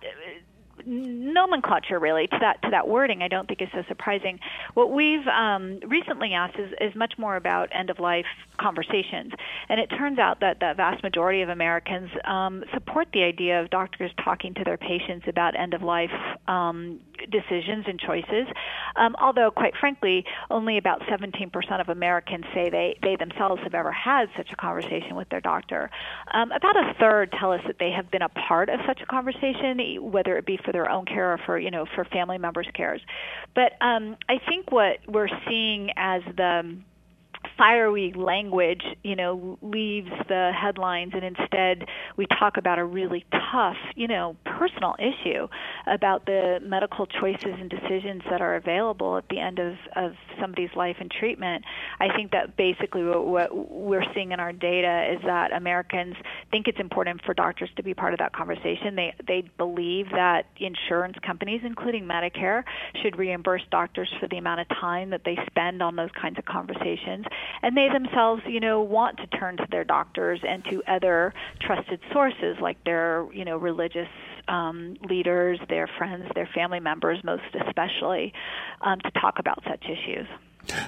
nomenclature 0.86 1.98
really 1.98 2.26
to 2.26 2.38
that 2.40 2.62
to 2.62 2.70
that 2.70 2.88
wording 2.88 3.22
I 3.22 3.28
don't 3.28 3.46
think 3.46 3.62
is 3.62 3.68
so 3.72 3.82
surprising. 3.88 4.38
What 4.74 4.92
we've 4.92 5.26
um, 5.26 5.80
recently 5.86 6.32
asked 6.34 6.56
is, 6.58 6.72
is 6.80 6.94
much 6.94 7.14
more 7.18 7.36
about 7.36 7.68
end 7.72 7.90
of 7.90 7.98
life 7.98 8.26
conversations, 8.58 9.32
and 9.68 9.80
it 9.80 9.86
turns 9.88 10.18
out 10.18 10.40
that 10.40 10.60
the 10.60 10.74
vast 10.76 11.02
majority 11.02 11.42
of 11.42 11.48
Americans 11.48 12.10
um, 12.24 12.64
support 12.72 13.08
the 13.12 13.22
idea 13.22 13.60
of 13.60 13.70
doctors 13.70 14.10
talking 14.24 14.54
to 14.54 14.64
their 14.64 14.76
patients 14.76 15.26
about 15.28 15.58
end 15.58 15.74
of 15.74 15.82
life 15.82 16.10
um, 16.48 17.00
decisions 17.30 17.84
and 17.86 17.98
choices. 17.98 18.46
Um, 18.96 19.14
although, 19.20 19.50
quite 19.50 19.74
frankly, 19.78 20.24
only 20.50 20.78
about 20.78 21.00
17% 21.02 21.80
of 21.80 21.88
Americans 21.88 22.44
say 22.54 22.70
they 22.70 22.98
they 23.02 23.16
themselves 23.16 23.62
have 23.62 23.74
ever 23.74 23.92
had 23.92 24.28
such 24.36 24.48
a 24.52 24.56
conversation 24.56 25.16
with 25.16 25.28
their 25.28 25.40
doctor. 25.40 25.90
Um, 26.32 26.52
about 26.52 26.76
a 26.76 26.94
third 26.98 27.32
tell 27.38 27.52
us 27.52 27.60
that 27.66 27.76
they 27.78 27.90
have 27.90 28.10
been 28.10 28.22
a 28.22 28.28
part 28.28 28.68
of 28.68 28.80
such 28.86 29.00
a 29.00 29.06
conversation, 29.06 29.78
whether 30.10 30.36
it 30.36 30.46
be 30.46 30.58
for 30.64 30.72
their 30.72 30.90
own 30.90 31.04
care 31.04 31.32
or 31.32 31.38
for 31.38 31.58
you 31.58 31.70
know 31.70 31.86
for 31.94 32.04
family 32.04 32.38
members' 32.38 32.68
cares. 32.74 33.00
But 33.54 33.72
um, 33.80 34.16
I 34.28 34.38
think 34.48 34.70
what 34.70 34.98
we're 35.06 35.28
seeing 35.48 35.90
as 35.96 36.22
the 36.36 36.76
fiery 37.56 38.12
language, 38.14 38.82
you 39.02 39.16
know, 39.16 39.58
leaves 39.62 40.10
the 40.28 40.52
headlines 40.54 41.12
and 41.14 41.24
instead 41.24 41.86
we 42.16 42.26
talk 42.26 42.56
about 42.56 42.78
a 42.78 42.84
really 42.84 43.24
tough, 43.52 43.76
you 43.96 44.08
know, 44.08 44.36
personal 44.44 44.94
issue 44.98 45.48
about 45.86 46.26
the 46.26 46.58
medical 46.62 47.06
choices 47.06 47.54
and 47.58 47.70
decisions 47.70 48.22
that 48.30 48.40
are 48.40 48.56
available 48.56 49.16
at 49.16 49.28
the 49.28 49.38
end 49.38 49.58
of, 49.58 49.74
of 49.96 50.12
somebody's 50.40 50.70
life 50.76 50.96
and 51.00 51.10
treatment. 51.10 51.64
I 51.98 52.08
think 52.14 52.32
that 52.32 52.56
basically 52.56 53.04
what, 53.04 53.26
what 53.26 53.70
we're 53.70 54.04
seeing 54.14 54.32
in 54.32 54.40
our 54.40 54.52
data 54.52 55.12
is 55.12 55.20
that 55.24 55.52
Americans 55.52 56.16
think 56.50 56.68
it's 56.68 56.80
important 56.80 57.20
for 57.24 57.34
doctors 57.34 57.70
to 57.76 57.82
be 57.82 57.94
part 57.94 58.12
of 58.12 58.18
that 58.18 58.32
conversation. 58.32 58.96
They 58.96 59.14
they 59.26 59.44
believe 59.58 60.10
that 60.12 60.46
insurance 60.58 61.16
companies, 61.24 61.60
including 61.64 62.04
Medicare, 62.04 62.64
should 63.02 63.18
reimburse 63.18 63.62
doctors 63.70 64.08
for 64.20 64.28
the 64.28 64.38
amount 64.38 64.60
of 64.60 64.68
time 64.68 65.10
that 65.10 65.22
they 65.24 65.38
spend 65.46 65.82
on 65.82 65.96
those 65.96 66.10
kinds 66.20 66.38
of 66.38 66.44
conversations 66.44 67.26
and 67.62 67.76
they 67.76 67.88
themselves, 67.88 68.42
you 68.46 68.60
know, 68.60 68.80
want 68.82 69.18
to 69.18 69.26
turn 69.38 69.56
to 69.56 69.66
their 69.70 69.84
doctors 69.84 70.40
and 70.46 70.64
to 70.66 70.82
other 70.88 71.32
trusted 71.60 72.00
sources 72.12 72.56
like 72.60 72.82
their, 72.84 73.26
you 73.32 73.44
know, 73.44 73.56
religious 73.56 74.08
um, 74.48 74.96
leaders, 75.08 75.58
their 75.68 75.88
friends, 75.98 76.24
their 76.34 76.48
family 76.54 76.80
members, 76.80 77.18
most 77.24 77.42
especially, 77.66 78.32
um, 78.82 78.98
to 79.00 79.10
talk 79.20 79.38
about 79.38 79.62
such 79.68 79.84
issues. 79.84 80.26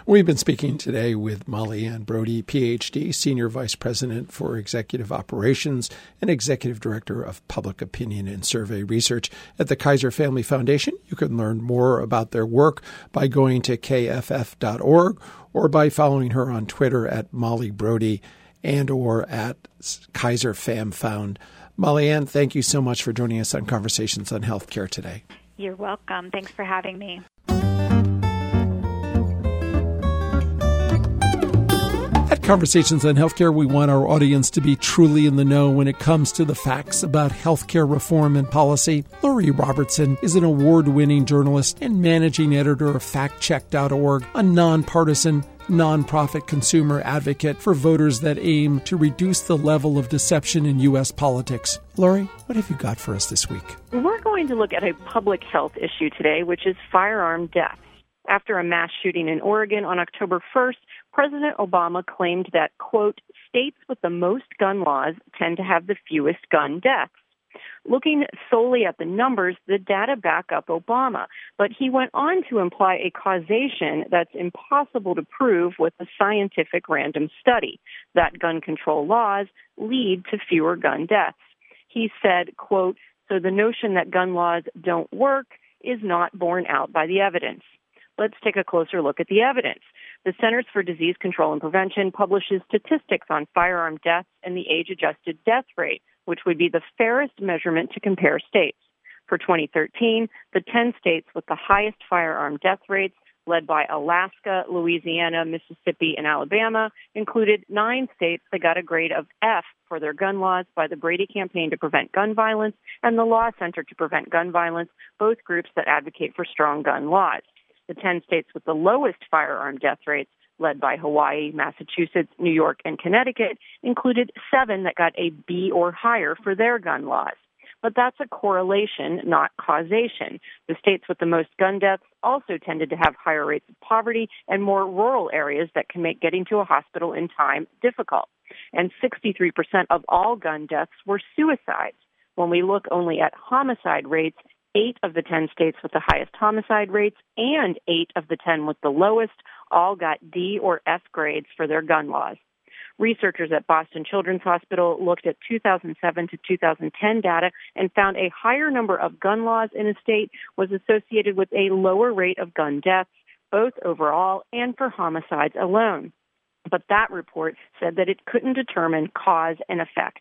We've 0.07 0.27
been 0.27 0.37
speaking 0.37 0.79
today 0.79 1.15
with 1.15 1.47
Mollyann 1.47 2.05
Brodie, 2.05 2.43
PhD, 2.43 3.15
Senior 3.15 3.49
Vice 3.49 3.75
President 3.75 4.33
for 4.33 4.57
Executive 4.57 5.13
Operations 5.13 5.91
and 6.21 6.29
Executive 6.29 6.81
Director 6.81 7.23
of 7.23 7.47
Public 7.49 7.81
Opinion 7.81 8.29
and 8.29 8.45
Survey 8.45 8.83
Research 8.83 9.31
at 9.59 9.69
the 9.69 9.77
Kaiser 9.77 10.11
Family 10.11 10.43
Foundation. 10.43 10.95
You 11.07 11.17
can 11.17 11.37
learn 11.37 11.63
more 11.63 12.01
about 12.01 12.31
their 12.31 12.47
work 12.47 12.83
by 13.13 13.29
going 13.29 13.63
to 13.63 13.77
kff.org 13.77 15.21
or 15.53 15.69
by 15.69 15.89
following 15.89 16.31
her 16.33 16.51
on 16.51 16.67
Twitter 16.67 17.07
at 17.09 17.33
Molly 17.33 17.71
Brodie 17.71 18.23
and 18.63 18.91
or 18.91 19.29
at 19.29 19.57
Kaiser 20.13 20.55
Fam 20.55 20.91
Found. 20.93 21.39
Mollyann, 21.79 22.29
thank 22.29 22.55
you 22.55 22.63
so 22.63 22.81
much 22.81 23.03
for 23.03 23.13
joining 23.13 23.41
us 23.41 23.55
on 23.55 23.67
Conversations 23.67 24.31
on 24.31 24.43
Healthcare 24.43 24.89
today. 24.89 25.25
You're 25.57 25.77
welcome. 25.77 26.31
Thanks 26.31 26.51
for 26.51 26.65
having 26.65 26.99
me. 26.99 27.23
Conversations 32.43 33.05
on 33.05 33.15
Healthcare, 33.15 33.55
we 33.55 33.67
want 33.67 33.93
our 33.93 34.07
audience 34.09 34.51
to 34.51 34.61
be 34.61 34.75
truly 34.75 35.27
in 35.27 35.37
the 35.37 35.45
know 35.45 35.71
when 35.71 35.87
it 35.87 36.01
comes 36.01 36.33
to 36.33 36.45
the 36.45 36.57
facts 36.57 37.05
about 37.05 37.31
healthcare 37.31 37.89
reform 37.89 38.37
and 38.37 38.51
policy. 38.51 39.05
Lori 39.23 39.53
Robertson 39.53 40.19
is 40.23 40.35
an 40.35 40.43
award 40.43 40.89
winning 40.89 41.25
journalist 41.25 41.79
and 41.81 42.03
managing 42.03 42.57
editor 42.57 42.89
of 42.89 42.97
FactCheck.org, 42.97 44.27
a 44.35 44.43
nonpartisan 44.43 45.45
nonprofit 45.69 46.49
consumer 46.49 47.01
advocate 47.05 47.63
for 47.63 47.75
voters 47.75 48.21
that 48.21 48.39
aim 48.41 48.81
to 48.81 48.97
reduce 48.97 49.43
the 49.43 49.57
level 49.57 49.97
of 49.97 50.09
deception 50.09 50.67
in 50.67 50.81
U.S. 50.81 51.13
politics. 51.13 51.79
Lori, 51.97 52.25
what 52.47 52.57
have 52.57 52.69
you 52.69 52.77
got 52.77 52.99
for 52.99 53.15
us 53.15 53.27
this 53.27 53.49
week? 53.49 53.77
We're 53.93 54.21
going 54.21 54.49
to 54.49 54.57
look 54.57 54.73
at 54.73 54.83
a 54.83 54.95
public 55.07 55.45
health 55.45 55.77
issue 55.77 56.11
today, 56.11 56.43
which 56.43 56.67
is 56.67 56.75
firearm 56.91 57.47
deaths. 57.47 57.79
After 58.29 58.59
a 58.59 58.65
mass 58.65 58.91
shooting 59.03 59.29
in 59.29 59.41
Oregon 59.41 59.85
on 59.85 59.99
October 59.99 60.43
1st, 60.55 60.75
President 61.13 61.57
Obama 61.59 62.05
claimed 62.05 62.49
that, 62.53 62.73
quote, 62.79 63.21
states 63.49 63.77
with 63.89 64.01
the 64.01 64.11
most 64.11 64.45
gun 64.59 64.83
laws 64.83 65.15
tend 65.39 65.59
to 65.59 65.63
have 65.63 65.87
the 65.87 65.97
fewest 66.09 66.49
gun 66.51 66.81
deaths. 66.81 67.13
Looking 67.87 68.25
solely 68.51 68.87
at 68.87 68.97
the 68.97 69.05
numbers, 69.05 69.57
the 69.67 69.77
data 69.77 70.17
back 70.17 70.47
up 70.55 70.69
Obama, 70.69 71.27
but 71.59 71.71
he 71.77 71.91
went 71.91 72.11
on 72.15 72.43
to 72.49 72.61
imply 72.61 72.95
a 72.95 73.11
causation 73.11 74.05
that's 74.11 74.31
impossible 74.35 75.15
to 75.17 75.23
prove 75.23 75.75
with 75.79 75.93
a 76.01 76.07
scientific 76.19 76.89
random 76.89 77.29
study, 77.41 77.79
that 78.15 78.39
gun 78.39 78.61
control 78.61 79.07
laws 79.07 79.49
lead 79.77 80.25
to 80.31 80.39
fewer 80.49 80.77
gun 80.77 81.07
deaths. 81.07 81.37
He 81.89 82.11
said, 82.23 82.57
quote, 82.57 82.97
so 83.29 83.39
the 83.39 83.51
notion 83.51 83.95
that 83.95 84.11
gun 84.11 84.33
laws 84.33 84.63
don't 84.81 85.13
work 85.13 85.47
is 85.83 85.99
not 86.03 86.39
borne 86.39 86.67
out 86.67 86.93
by 86.93 87.07
the 87.07 87.21
evidence. 87.21 87.63
Let's 88.19 88.35
take 88.45 88.57
a 88.57 88.65
closer 88.65 89.03
look 89.03 89.21
at 89.21 89.27
the 89.27 89.43
evidence. 89.43 89.83
The 90.25 90.35
Centers 90.41 90.67
for 90.73 90.85
Disease 90.85 91.17
Control 91.21 91.53
and 91.53 91.61
Prevention 91.61 92.13
publishes 92.13 92.63
statistics 92.69 93.27
on 93.29 93.49
firearm 93.55 93.99
deaths 94.05 94.29
and 94.45 94.57
the 94.57 94.69
age 94.71 94.89
adjusted 94.89 95.37
death 95.45 95.65
rate, 95.77 96.03
which 96.27 96.41
would 96.47 96.59
be 96.59 96.69
the 96.69 96.83
fairest 96.97 97.41
measurement 97.41 97.91
to 97.93 98.01
compare 98.01 98.39
states. 98.39 98.79
For 99.27 99.37
2013, 99.37 100.29
the 100.53 100.61
10 100.61 100.95
states 101.01 101.27
with 101.35 101.45
the 101.47 101.57
highest 101.57 101.97
firearm 102.09 102.59
death 102.63 102.79
rates, 102.89 103.17
led 103.49 103.67
by 103.67 103.85
Alaska, 103.87 104.63
Louisiana, 104.71 105.45
Mississippi, 105.45 106.15
and 106.17 106.25
Alabama, 106.25 106.93
included 107.17 107.65
nine 107.69 108.07
states 108.15 108.45
that 108.53 108.63
got 108.63 108.79
a 108.79 108.83
grade 108.83 109.11
of 109.11 109.27
F 109.43 109.65
for 109.89 109.99
their 109.99 110.13
gun 110.13 110.39
laws 110.39 110.67
by 110.77 110.87
the 110.87 110.95
Brady 110.95 111.27
Campaign 111.27 111.71
to 111.71 111.77
Prevent 111.77 112.13
Gun 112.13 112.33
Violence 112.33 112.77
and 113.03 113.19
the 113.19 113.25
Law 113.25 113.51
Center 113.59 113.83
to 113.83 113.95
Prevent 113.97 114.31
Gun 114.31 114.53
Violence, 114.53 114.91
both 115.19 115.43
groups 115.43 115.71
that 115.75 115.89
advocate 115.89 116.35
for 116.37 116.45
strong 116.45 116.85
gun 116.85 117.11
laws 117.11 117.43
the 117.93 118.01
10 118.01 118.23
states 118.25 118.49
with 118.55 118.65
the 118.65 118.75
lowest 118.75 119.19
firearm 119.31 119.79
death 119.79 119.99
rates, 120.07 120.31
led 120.59 120.81
by 120.81 120.97
Hawaii, 120.97 121.51
Massachusetts, 121.53 122.33
New 122.39 122.53
York, 122.53 122.81
and 122.85 122.99
Connecticut, 122.99 123.59
included 123.83 124.31
seven 124.51 124.85
that 124.85 124.95
got 124.95 125.13
a 125.19 125.31
B 125.31 125.71
or 125.71 125.93
higher 125.93 126.37
for 126.43 126.55
their 126.55 126.79
gun 126.79 127.07
laws. 127.07 127.35
But 127.83 127.95
that's 127.97 128.17
a 128.21 128.29
correlation, 128.29 129.21
not 129.25 129.51
causation. 129.61 130.39
The 130.69 130.77
states 130.79 131.05
with 131.09 131.19
the 131.19 131.27
most 131.27 131.49
gun 131.59 131.81
deaths 131.81 132.05
also 132.23 132.57
tended 132.65 132.91
to 132.91 132.97
have 132.97 133.15
higher 133.17 133.45
rates 133.45 133.65
of 133.69 133.81
poverty 133.81 134.29
and 134.47 134.63
more 134.63 134.87
rural 134.87 135.31
areas 135.33 135.69
that 135.75 135.89
can 135.89 136.01
make 136.01 136.21
getting 136.21 136.45
to 136.47 136.59
a 136.59 136.65
hospital 136.65 137.13
in 137.13 137.29
time 137.29 137.67
difficult. 137.83 138.29
And 138.73 138.93
63% 139.03 139.51
of 139.91 140.05
all 140.09 140.37
gun 140.37 140.67
deaths 140.67 140.93
were 141.07 141.21
suicides. 141.35 141.97
When 142.37 142.51
we 142.51 142.63
look 142.63 142.87
only 142.91 143.21
at 143.21 143.35
homicide 143.35 144.07
rates, 144.07 144.39
eight 144.75 144.97
of 145.03 145.15
the 145.15 145.23
10 145.23 145.49
states 145.53 145.79
with 145.83 145.93
the 145.93 146.03
highest 146.05 146.33
homicide 146.35 146.91
rates 146.91 147.17
and 147.37 147.79
eight 147.89 148.11
of 148.17 148.29
the 148.29 148.37
10 148.37 148.67
with 148.67 148.77
the 148.83 148.91
lowest 148.91 149.33
all 149.71 149.97
got 149.97 150.19
D 150.31 150.59
or 150.61 150.81
F 150.87 151.03
grades 151.13 151.47
for 151.57 151.67
their 151.67 151.83
gun 151.83 152.09
laws. 152.09 152.37
Researchers 152.99 153.51
at 153.55 153.67
Boston 153.67 154.05
Children's 154.09 154.43
Hospital 154.43 154.99
looked 155.03 155.27
at 155.27 155.37
2007 155.49 156.29
to 156.29 156.39
2010 156.47 157.21
data 157.21 157.51
and 157.75 157.93
found 157.93 158.17
a 158.17 158.31
higher 158.31 158.71
number 158.71 158.97
of 158.97 159.19
gun 159.19 159.45
laws 159.45 159.71
in 159.75 159.89
a 159.89 159.95
state 160.03 160.31
was 160.57 160.69
associated 160.71 161.37
with 161.37 161.49
a 161.53 161.75
lower 161.75 162.13
rate 162.13 162.39
of 162.39 162.55
gun 162.55 162.81
deaths, 162.81 163.11
both 163.51 163.73
overall 163.85 164.43
and 164.53 164.77
for 164.77 164.89
homicides 164.89 165.55
alone. 165.61 166.13
But 166.71 166.83
that 166.91 167.11
report 167.11 167.57
said 167.81 167.97
that 167.97 168.09
it 168.09 168.25
couldn't 168.25 168.55
determine 168.55 169.09
cause 169.09 169.57
and 169.69 169.81
effect. 169.81 170.21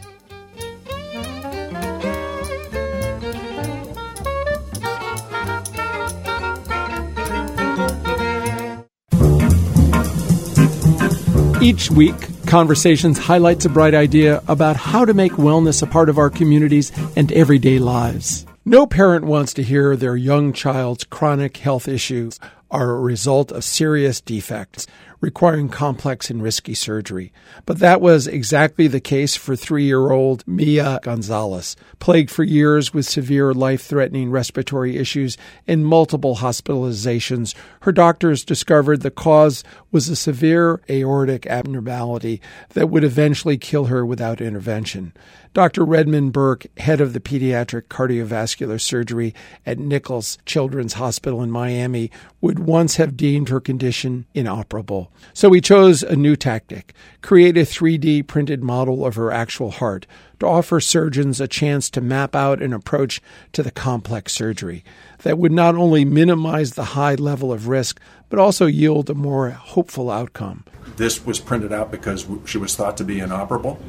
Each 11.61 11.91
week, 11.91 12.15
Conversations 12.47 13.19
highlights 13.19 13.65
a 13.65 13.69
bright 13.69 13.93
idea 13.93 14.41
about 14.47 14.75
how 14.75 15.05
to 15.05 15.13
make 15.13 15.33
wellness 15.33 15.83
a 15.83 15.85
part 15.85 16.09
of 16.09 16.17
our 16.17 16.31
communities 16.31 16.91
and 17.15 17.31
everyday 17.31 17.77
lives. 17.77 18.47
No 18.65 18.87
parent 18.87 19.25
wants 19.25 19.53
to 19.53 19.63
hear 19.63 19.95
their 19.95 20.15
young 20.15 20.53
child's 20.53 21.03
chronic 21.03 21.57
health 21.57 21.87
issues 21.87 22.39
are 22.71 22.91
a 22.91 22.99
result 22.99 23.51
of 23.51 23.63
serious 23.63 24.21
defects 24.21 24.87
requiring 25.21 25.69
complex 25.69 26.29
and 26.29 26.41
risky 26.41 26.73
surgery. 26.73 27.31
But 27.65 27.79
that 27.79 28.01
was 28.01 28.25
exactly 28.25 28.87
the 28.87 28.99
case 28.99 29.35
for 29.35 29.55
three 29.55 29.85
year 29.85 30.11
old 30.11 30.45
Mia 30.47 30.99
Gonzalez, 31.03 31.75
plagued 31.99 32.31
for 32.31 32.43
years 32.43 32.93
with 32.93 33.05
severe 33.05 33.53
life 33.53 33.83
threatening 33.83 34.31
respiratory 34.31 34.97
issues 34.97 35.37
and 35.67 35.85
multiple 35.85 36.37
hospitalizations. 36.37 37.53
Her 37.81 37.91
doctors 37.91 38.43
discovered 38.43 39.01
the 39.01 39.11
cause 39.11 39.63
was 39.91 40.09
a 40.09 40.15
severe 40.15 40.81
aortic 40.89 41.45
abnormality 41.45 42.41
that 42.69 42.89
would 42.89 43.03
eventually 43.03 43.57
kill 43.57 43.85
her 43.85 44.05
without 44.05 44.41
intervention. 44.41 45.13
Dr. 45.53 45.83
Redmond 45.83 46.31
Burke, 46.31 46.67
head 46.77 47.01
of 47.01 47.11
the 47.11 47.19
pediatric 47.19 47.83
cardiovascular 47.89 48.79
surgery 48.79 49.35
at 49.65 49.77
Nicklaus 49.77 50.37
Children's 50.45 50.93
Hospital 50.93 51.43
in 51.43 51.51
Miami, 51.51 52.09
would 52.39 52.59
once 52.59 52.95
have 52.95 53.17
deemed 53.17 53.49
her 53.49 53.59
condition 53.59 54.25
inoperable. 54.33 55.11
So 55.33 55.49
we 55.49 55.59
chose 55.59 56.03
a 56.03 56.15
new 56.15 56.37
tactic 56.37 56.93
create 57.21 57.57
a 57.57 57.61
3D 57.61 58.25
printed 58.27 58.63
model 58.63 59.05
of 59.05 59.15
her 59.15 59.29
actual 59.29 59.71
heart 59.71 60.07
to 60.39 60.47
offer 60.47 60.79
surgeons 60.79 61.41
a 61.41 61.49
chance 61.49 61.89
to 61.89 61.99
map 61.99 62.33
out 62.33 62.61
an 62.61 62.71
approach 62.71 63.21
to 63.51 63.61
the 63.61 63.71
complex 63.71 64.31
surgery 64.31 64.85
that 65.23 65.37
would 65.37 65.51
not 65.51 65.75
only 65.75 66.05
minimize 66.05 66.71
the 66.71 66.83
high 66.95 67.15
level 67.15 67.51
of 67.51 67.67
risk, 67.67 67.99
but 68.29 68.39
also 68.39 68.67
yield 68.67 69.09
a 69.09 69.13
more 69.13 69.49
hopeful 69.49 70.09
outcome. 70.09 70.63
This 70.95 71.25
was 71.25 71.41
printed 71.41 71.73
out 71.73 71.91
because 71.91 72.25
she 72.45 72.57
was 72.57 72.73
thought 72.75 72.95
to 72.97 73.03
be 73.03 73.19
inoperable 73.19 73.79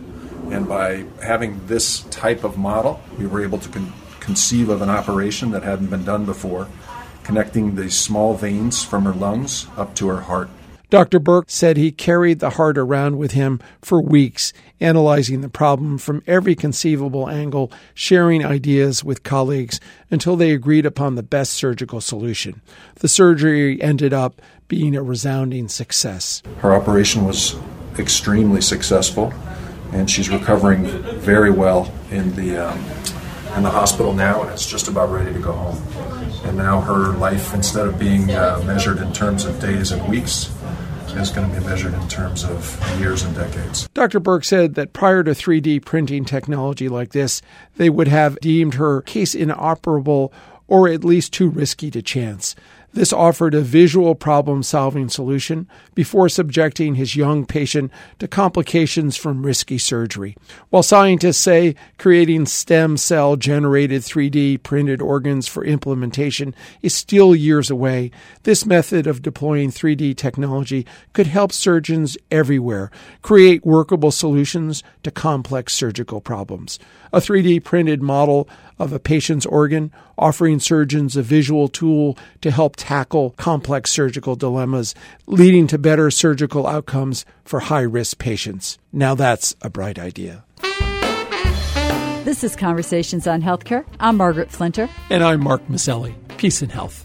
and 0.53 0.69
by 0.69 1.05
having 1.23 1.67
this 1.67 2.01
type 2.11 2.45
of 2.45 2.59
model, 2.59 3.01
we 3.19 3.27
were 3.27 3.43
able 3.43 3.59
to 3.59 3.69
con- 3.69 3.93
conceive 4.21 4.69
of 4.69 4.83
an 4.83 4.91
operation 4.91 5.51
that 5.51 5.63
hadn't 5.63 5.89
been 5.89 6.05
done 6.05 6.25
before, 6.25 6.69
connecting 7.25 7.75
the 7.75 7.91
small 7.91 8.35
veins 8.35 8.85
from 8.85 9.05
her 9.05 9.13
lungs 9.13 9.67
up 9.77 9.95
to 9.97 10.09
her 10.09 10.21
heart. 10.21 10.51
Dr. 10.91 11.21
Burke 11.21 11.49
said 11.49 11.79
he 11.79 11.91
carried 11.91 12.41
the 12.41 12.51
heart 12.51 12.77
around 12.77 13.17
with 13.17 13.33
him 13.33 13.61
for 13.81 14.03
weeks, 14.03 14.53
analyzing 14.79 15.41
the 15.41 15.49
problem 15.49 15.97
from 15.97 16.23
every 16.27 16.55
conceivable 16.55 17.31
angle, 17.31 17.73
sharing 17.95 18.45
ideas 18.45 19.03
with 19.03 19.23
colleagues 19.23 19.81
until 20.11 20.37
they 20.37 20.51
agreed 20.51 20.85
upon 20.85 21.15
the 21.15 21.23
best 21.23 21.55
surgical 21.55 22.03
solution. 22.03 22.61
The 22.97 23.09
surgery 23.09 23.81
ended 23.81 24.13
up 24.13 24.43
being 24.69 24.95
a 24.95 25.03
resounding 25.03 25.69
success. 25.69 26.43
Her 26.59 26.75
operation 26.75 27.25
was 27.25 27.57
extremely 27.99 28.61
successful 28.61 29.33
and 29.93 30.11
she's 30.11 30.31
recovering 30.31 30.85
very 31.21 31.51
well 31.51 31.93
in 32.11 32.35
the 32.35 32.57
um, 32.57 32.79
in 33.57 33.63
the 33.63 33.71
hospital 33.71 34.15
now, 34.15 34.43
and 34.43 34.51
it's 34.51 34.67
just 34.67 34.89
about 34.89 35.11
ready 35.11 35.33
to 35.33 35.39
go 35.39 35.53
home. 35.53 35.83
And 36.45 36.57
now 36.57 36.81
her 36.81 37.13
life, 37.13 37.53
instead 37.55 37.87
of 37.87 37.99
being 37.99 38.31
uh, 38.31 38.63
measured 38.67 38.99
in 38.99 39.13
terms 39.13 39.45
of 39.45 39.61
days 39.61 39.93
and 39.93 40.09
weeks, 40.09 40.51
is 41.17 41.31
going 41.31 41.51
to 41.51 41.61
be 41.61 41.65
measured 41.67 41.93
in 41.95 42.09
terms 42.09 42.45
of 42.45 42.81
years 42.99 43.23
and 43.23 43.35
decades. 43.35 43.89
Dr. 43.95 44.21
Burke 44.21 44.45
said 44.45 44.75
that 44.75 44.93
prior 44.95 45.23
to 45.23 45.33
3D 45.33 45.85
printing 45.85 46.25
technology 46.25 46.89
like 46.89 47.13
this, 47.13 47.43
they 47.77 47.91
would 47.91 48.09
have 48.09 48.39
deemed 48.41 48.75
her 48.75 49.03
case 49.03 49.35
inoperable 49.35 50.33
or 50.69 50.89
at 50.89 51.05
least 51.05 51.35
too 51.35 51.51
risky 51.51 51.91
to 51.91 52.01
chance. 52.01 52.55
This 52.95 53.13
offered 53.13 53.55
a 53.55 53.63
visual 53.63 54.15
problem 54.15 54.63
solving 54.63 55.09
solution 55.09 55.67
before 55.95 56.29
subjecting 56.29 56.95
his 56.95 57.17
young 57.17 57.47
patient 57.47 57.91
to 58.19 58.29
complications 58.29 59.17
from 59.17 59.47
risky 59.47 59.79
surgery. 59.79 60.37
While 60.69 60.83
scientists 60.83 61.39
say 61.39 61.75
creating 61.97 62.47
stem 62.47 62.99
cell 62.99 63.37
generated 63.37 64.03
3D 64.03 64.63
printed 64.63 65.01
organs 65.01 65.49
for 65.49 65.65
implementation 65.65 66.55
is 66.83 66.95
still 66.95 67.35
years 67.35 67.71
away, 67.71 68.11
this 68.43 68.67
method 68.67 69.07
of 69.07 69.23
deploying 69.23 69.71
3D 69.71 70.15
technology 70.15 70.87
could 71.15 71.27
help 71.27 71.53
surgeons 71.53 72.19
everywhere 72.31 72.91
create 73.23 73.65
workable 73.65 74.11
solutions 74.11 74.83
to 75.03 75.11
complex 75.11 75.73
surgical 75.73 76.21
problems. 76.21 76.79
A 77.13 77.19
3D 77.19 77.63
printed 77.63 78.03
model 78.03 78.49
of 78.79 78.93
a 78.93 78.99
patient's 78.99 79.45
organ, 79.47 79.93
offering 80.17 80.59
surgeons 80.59 81.17
a 81.17 81.23
visual 81.23 81.69
tool 81.69 82.17
to 82.41 82.51
help 82.51 82.75
tackle 82.77 83.31
complex 83.37 83.91
surgical 83.91 84.35
dilemmas, 84.35 84.95
leading 85.27 85.67
to 85.67 85.79
better 85.79 86.11
surgical 86.11 86.67
outcomes 86.67 87.25
for 87.45 87.61
high 87.61 87.83
risk 87.83 88.19
patients. 88.19 88.79
Now 88.93 89.15
that's 89.15 89.55
a 89.61 89.69
bright 89.69 89.99
idea. 89.99 90.45
This 92.25 92.45
is 92.45 92.57
Conversations 92.57 93.27
on 93.27 93.43
Healthcare. 93.43 93.85
I'm 94.01 94.17
Margaret 94.17 94.49
Flinter. 94.49 94.89
And 95.11 95.23
I'm 95.23 95.43
Mark 95.43 95.67
Masselli. 95.69 96.15
Peace 96.39 96.63
and 96.63 96.73
health. 96.73 97.05